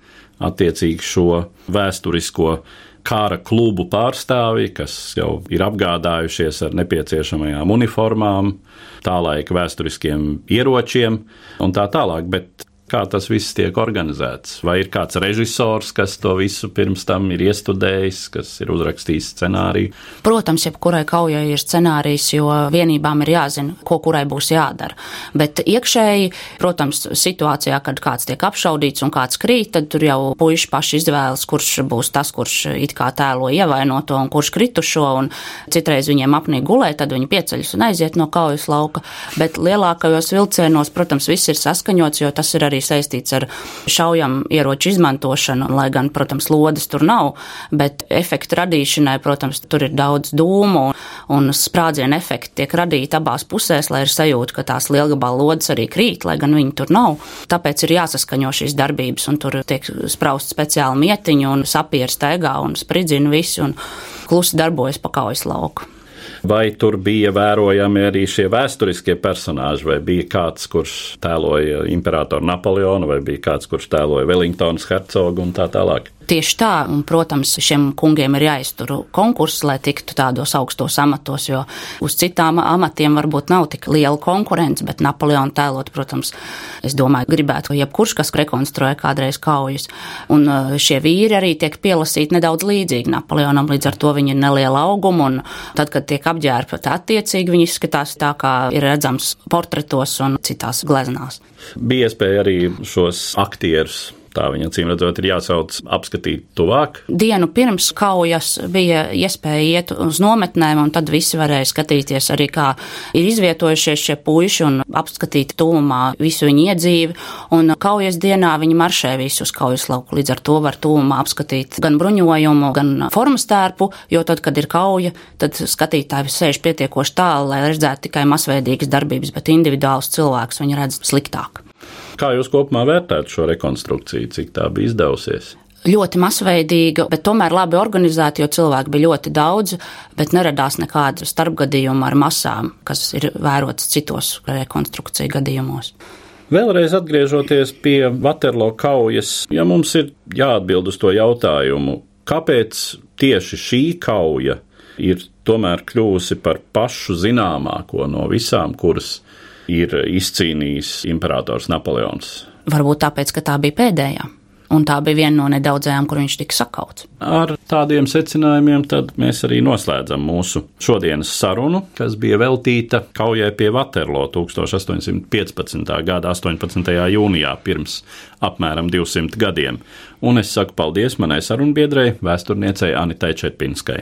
attiecīgi 0.43 1.05
šo 1.05 1.27
vēsturisko 1.73 2.57
kara 3.03 3.37
klubu 3.43 3.85
pārstāvji, 3.91 4.71
kas 4.77 4.95
jau 5.17 5.41
ir 5.51 5.63
apgādājušies 5.65 6.61
ar 6.67 6.77
nepieciešamajām 6.79 7.73
uniformām, 7.75 8.53
tā 9.03 9.17
laika 9.23 9.57
vēsturiskiem 9.57 10.27
ieročiem 10.51 11.19
un 11.63 11.75
tā 11.75 11.89
tālāk. 11.91 12.29
Bet 12.31 12.62
kā 12.91 13.03
tas 13.09 13.29
viss 13.31 13.55
tiek 13.55 13.77
organizēts. 13.79 14.59
Vai 14.65 14.79
ir 14.83 14.89
kāds 14.93 15.17
režisors, 15.21 15.91
kas 15.95 16.17
to 16.21 16.35
visu 16.37 16.69
pirms 16.73 17.05
tam 17.07 17.29
ir 17.33 17.41
iestudējis, 17.47 18.21
kas 18.33 18.51
ir 18.63 18.73
uzrakstījis 18.73 19.29
scenāriju? 19.33 19.93
Protams, 20.25 20.67
jebkurai 20.67 21.03
kaujai 21.09 21.45
ir 21.53 21.61
scenārijs, 21.61 22.27
jo 22.35 22.49
vienībām 22.73 23.23
ir 23.25 23.33
jāzina, 23.33 23.77
ko 23.87 23.99
kurai 24.03 24.23
būs 24.29 24.51
jādara. 24.53 24.97
Bet 25.37 25.63
iekšēji, 25.63 26.31
protams, 26.61 27.05
situācijā, 27.17 27.79
kad 27.85 28.01
kāds 28.03 28.27
tiek 28.29 28.43
apšaudīts 28.49 29.05
un 29.05 29.13
kāds 29.13 29.39
krīt, 29.41 29.73
tad 29.77 29.89
tur 29.93 30.05
jau 30.05 30.19
puiši 30.39 30.69
paši 30.73 31.01
izvēlas, 31.01 31.47
kurš 31.49 31.71
būs 31.89 32.11
tas, 32.13 32.33
kurš 32.35 32.75
it 32.75 32.95
kā 32.97 33.09
tēlo 33.15 33.49
ievainoto 33.53 34.19
un 34.19 34.31
kurš 34.33 34.53
kritušo, 34.53 35.07
un 35.23 35.31
citreiz 35.73 36.11
viņiem 36.11 36.37
apnīk 36.37 36.67
gulēt, 36.67 36.99
tad 37.01 37.15
viņi 37.15 37.31
pieceļas 37.31 37.73
un 37.77 37.87
aiziet 37.89 38.19
no 38.19 38.29
kaujas 38.33 38.67
lauka. 38.71 39.01
Bet 39.39 39.57
lielākajos 39.57 40.33
vilcienos, 40.35 40.93
protams, 40.93 41.29
viss 41.31 41.49
ir 41.49 41.59
saskaņots, 41.59 42.21
jo 42.23 42.31
tas 42.35 42.53
ir 42.53 42.67
arī 42.67 42.72
saistīts 42.81 43.35
ar 43.37 43.45
šaujam 43.85 44.41
ieroču 44.53 44.93
izmantošanu, 44.93 45.69
lai 45.75 45.89
gan, 45.93 46.09
protams, 46.13 46.49
lodes 46.49 46.87
tur 46.89 47.05
nav, 47.05 47.33
bet 47.71 48.05
efektu 48.09 48.57
radīšanai, 48.61 49.19
protams, 49.23 49.61
tur 49.69 49.85
ir 49.87 49.93
daudz 49.97 50.33
dūmu 50.33 50.85
un 51.33 51.51
sprādzienu 51.53 52.17
efekti 52.17 52.63
tiek 52.63 52.75
radīti 52.79 53.17
abās 53.19 53.45
pusēs, 53.49 53.91
lai 53.93 54.03
ir 54.05 54.13
sajūta, 54.13 54.57
ka 54.57 54.67
tās 54.73 54.89
lielgabala 54.93 55.39
lodes 55.43 55.71
arī 55.73 55.87
krīt, 55.91 56.27
lai 56.27 56.37
gan 56.41 56.55
viņi 56.57 56.75
tur 56.79 56.93
nav. 56.93 57.21
Tāpēc 57.51 57.85
ir 57.85 57.97
jāsaskaņo 57.99 58.53
šīs 58.61 58.77
darbības, 58.79 59.29
un 59.31 59.39
tur 59.41 59.59
tiek 59.67 59.87
spraust 60.11 60.53
speciāli 60.53 61.05
mietiņi 61.07 61.49
un 61.49 61.65
sapieris 61.69 62.19
taigā 62.21 62.57
un 62.63 62.77
spridzina 62.79 63.33
visu 63.33 63.67
un 63.67 63.77
klusi 64.29 64.59
darbojas 64.59 65.01
pa 65.03 65.13
kaujas 65.13 65.45
lauku. 65.49 65.92
Vai 66.43 66.73
tur 66.75 66.97
bija 66.99 67.31
vērojami 67.31 68.01
arī 68.09 68.25
šie 68.27 68.49
vēsturiskie 68.51 69.15
personāļi, 69.23 69.85
vai 69.87 69.99
bija 70.03 70.25
kāds, 70.33 70.67
kurš 70.67 70.95
tēloja 71.23 71.85
imperatoru 71.93 72.43
Napoleonu, 72.49 73.07
vai 73.07 73.21
bija 73.23 73.45
kāds, 73.45 73.69
kurš 73.71 73.87
tēloja 73.93 74.27
Wellingtonas 74.27 74.89
hercogu 74.89 75.45
un 75.45 75.55
tā 75.55 75.69
tālāk? 75.71 76.11
Tieši 76.27 76.55
tā, 76.59 76.71
un, 76.87 77.01
protams, 77.07 77.55
šiem 77.63 77.89
kungiem 77.99 78.37
ir 78.37 78.45
jāiztur 78.47 78.93
konkurss, 79.15 79.63
lai 79.67 79.75
tiktu 79.83 80.15
tādos 80.15 80.53
augstos 80.55 80.95
amatos, 81.01 81.49
jo 81.49 81.63
uz 82.03 82.15
citām 82.19 82.61
amatiem 82.63 83.17
varbūt 83.19 83.51
nav 83.51 83.67
tik 83.73 83.89
liela 83.91 84.19
konkurence, 84.21 84.85
bet 84.87 85.03
Napoleona 85.03 85.51
tēlot, 85.55 85.91
protams, 85.95 86.31
es 86.85 86.95
domāju, 86.95 87.31
gribētu 87.33 87.75
jebkurš, 87.75 88.15
kas 88.21 88.33
rekonstruē 88.39 88.93
kādreiz 88.99 89.39
kaujas. 89.43 89.89
Un 90.31 90.47
šie 90.79 91.01
vīri 91.03 91.37
arī 91.39 91.53
tiek 91.59 91.75
pielasīti 91.83 92.37
nedaudz 92.37 92.67
līdzīgi 92.69 93.11
Napoleonam, 93.11 93.67
līdz 93.73 93.91
ar 93.91 93.99
to 93.99 94.15
viņi 94.15 94.35
ir 94.35 94.41
neliela 94.41 94.85
auguma, 94.87 95.29
un 95.29 95.39
tad, 95.77 95.91
kad 95.93 96.07
tiek 96.09 96.23
apģērbti 96.33 96.91
attiecīgi, 96.93 97.53
viņi 97.53 97.69
izskatās 97.69 98.17
tā, 98.21 98.33
kā 98.39 98.55
ir 98.75 98.85
redzams 98.85 99.35
portretos 99.51 100.17
un 100.23 100.39
citās 100.43 100.85
gleznās. 100.87 101.41
Bija 101.79 102.09
iespēja 102.09 102.43
arī 102.43 102.57
šos 102.87 103.31
aktierus 103.39 104.11
Tā 104.33 104.47
viņa 104.53 104.69
acīm 104.69 104.89
redzot, 104.89 105.19
ir 105.21 105.29
jāsauc 105.29 105.75
apskatīt 105.93 106.45
tuvāk. 106.57 107.03
Dienu 107.07 107.49
pirms 107.53 107.91
kaujas 107.97 108.55
bija 108.73 109.05
iespēja 109.13 109.63
iet 109.63 109.93
uz 109.93 110.19
nometnēm, 110.23 110.81
un 110.81 110.93
tad 110.93 111.11
visi 111.13 111.37
varēja 111.37 111.69
skatīties 111.69 112.31
arī, 112.33 112.47
kā 112.53 112.71
ir 113.13 113.27
izvietojušies 113.29 114.05
šie 114.07 114.17
puiši 114.25 114.65
un 114.65 114.79
apskatīt 114.89 115.53
tūmā 115.59 116.01
visu 116.21 116.49
viņu 116.49 116.65
iedzīvi. 116.73 117.17
Un 117.53 117.75
kaujas 117.81 118.17
dienā 118.21 118.55
viņi 118.61 118.77
maršē 118.79 119.13
visu 119.21 119.45
uz 119.45 119.53
kaujas 119.53 119.85
lauku, 119.91 120.17
līdz 120.17 120.33
ar 120.33 120.41
to 120.49 120.57
var 120.65 120.79
tūmā 120.81 121.19
apskatīt 121.23 121.77
gan 121.83 121.99
bruņojumu, 122.01 122.71
gan 122.75 122.93
formas 123.13 123.45
tērpu, 123.49 123.91
jo 124.13 124.23
tad, 124.27 124.41
kad 124.45 124.57
ir 124.57 124.69
kauja, 124.71 125.13
tad 125.41 125.57
skatītāji 125.57 126.33
sēž 126.33 126.61
pietiekoši 126.65 127.17
tālu, 127.19 127.51
lai 127.53 127.61
redzētu 127.67 128.07
tikai 128.07 128.25
masveidīgas 128.29 128.89
darbības, 128.89 129.33
bet 129.35 129.53
individuāls 129.53 130.09
cilvēks 130.15 130.63
viņi 130.63 130.79
redz 130.79 130.99
sliktāk. 131.05 131.61
Kā 132.19 132.33
jūs 132.37 132.51
kopumā 132.53 132.85
vērtējat 132.89 133.31
šo 133.33 133.49
rekonstrukciju, 133.49 134.31
cik 134.35 134.55
tā 134.55 134.69
bija 134.73 134.91
izdevusies? 134.91 135.55
ļoti 135.83 136.19
masveidīga, 136.21 137.07
bet 137.11 137.25
tomēr 137.27 137.51
labi 137.51 137.77
organizēta, 137.79 138.43
jo 138.43 138.49
cilvēku 138.55 138.93
bija 138.93 139.09
ļoti 139.09 139.33
daudz, 139.35 139.75
bet 140.17 140.31
neradās 140.35 140.79
nekāda 140.79 141.27
starpgadījuma 141.27 142.07
ar 142.07 142.17
masām, 142.19 142.73
kas 142.87 143.09
ir 143.17 143.31
vērots 143.35 143.89
citos 143.91 144.37
rekonstrukciju 144.47 145.33
gadījumos. 145.37 145.93
Vēlreiz 146.53 146.93
atgriežoties 146.93 147.71
pie 147.83 148.09
Vaterlo 148.11 148.73
kaujas, 148.77 149.43
ja 149.51 149.63
mums 149.65 149.93
ir 149.97 150.11
jāatbild 150.37 150.91
uz 150.91 150.99
to 151.01 151.13
jautājumu, 151.15 152.01
kāpēc 152.29 152.81
tieši 153.19 153.59
šī 153.59 153.83
kauja 154.03 154.59
ir 155.01 155.23
tomēr 155.47 155.81
kļuvusi 155.87 156.37
par 156.43 156.59
pašu 156.75 157.15
zināmāko 157.17 158.05
no 158.11 158.27
visām, 158.31 158.75
kuras 158.77 159.17
ir 159.71 159.95
izcīnījis 160.07 161.03
imperators 161.11 161.69
Napoleons. 161.71 162.43
Varbūt 162.71 163.03
tāpēc, 163.03 163.35
ka 163.35 163.43
tā 163.51 163.59
bija 163.61 163.79
pēdējā. 163.83 164.29
Un 164.73 164.85
tā 164.87 164.95
bija 165.05 165.19
viena 165.21 165.43
no 165.43 165.47
nedaudzajām, 165.53 166.07
kur 166.09 166.17
viņš 166.17 166.35
tika 166.39 166.55
sakauts. 166.57 167.05
Ar 167.21 167.51
tādiem 167.69 168.07
secinājumiem 168.09 168.85
mēs 169.21 169.43
arī 169.45 169.59
noslēdzam 169.65 170.23
mūsu 170.25 170.63
šodienas 170.81 171.29
sarunu, 171.37 171.83
kas 171.97 172.15
bija 172.17 172.39
veltīta 172.41 173.03
kaujai 173.13 173.51
pie 173.59 173.69
Vaterlo 173.75 174.25
1815. 174.33 175.93
gada 176.07 176.33
18. 176.33 176.89
jūnijā, 177.13 177.53
pirms 177.65 177.99
apmēram 178.41 178.89
200 178.93 179.37
gadiem. 179.37 179.77
Un 180.25 180.41
es 180.41 180.55
saku 180.55 180.73
paldies 180.79 181.19
manai 181.21 181.43
sarunbiedrei, 181.45 182.15
vēsturniecei 182.23 182.95
Anitai 182.97 183.35
Čepinskai. 183.37 184.01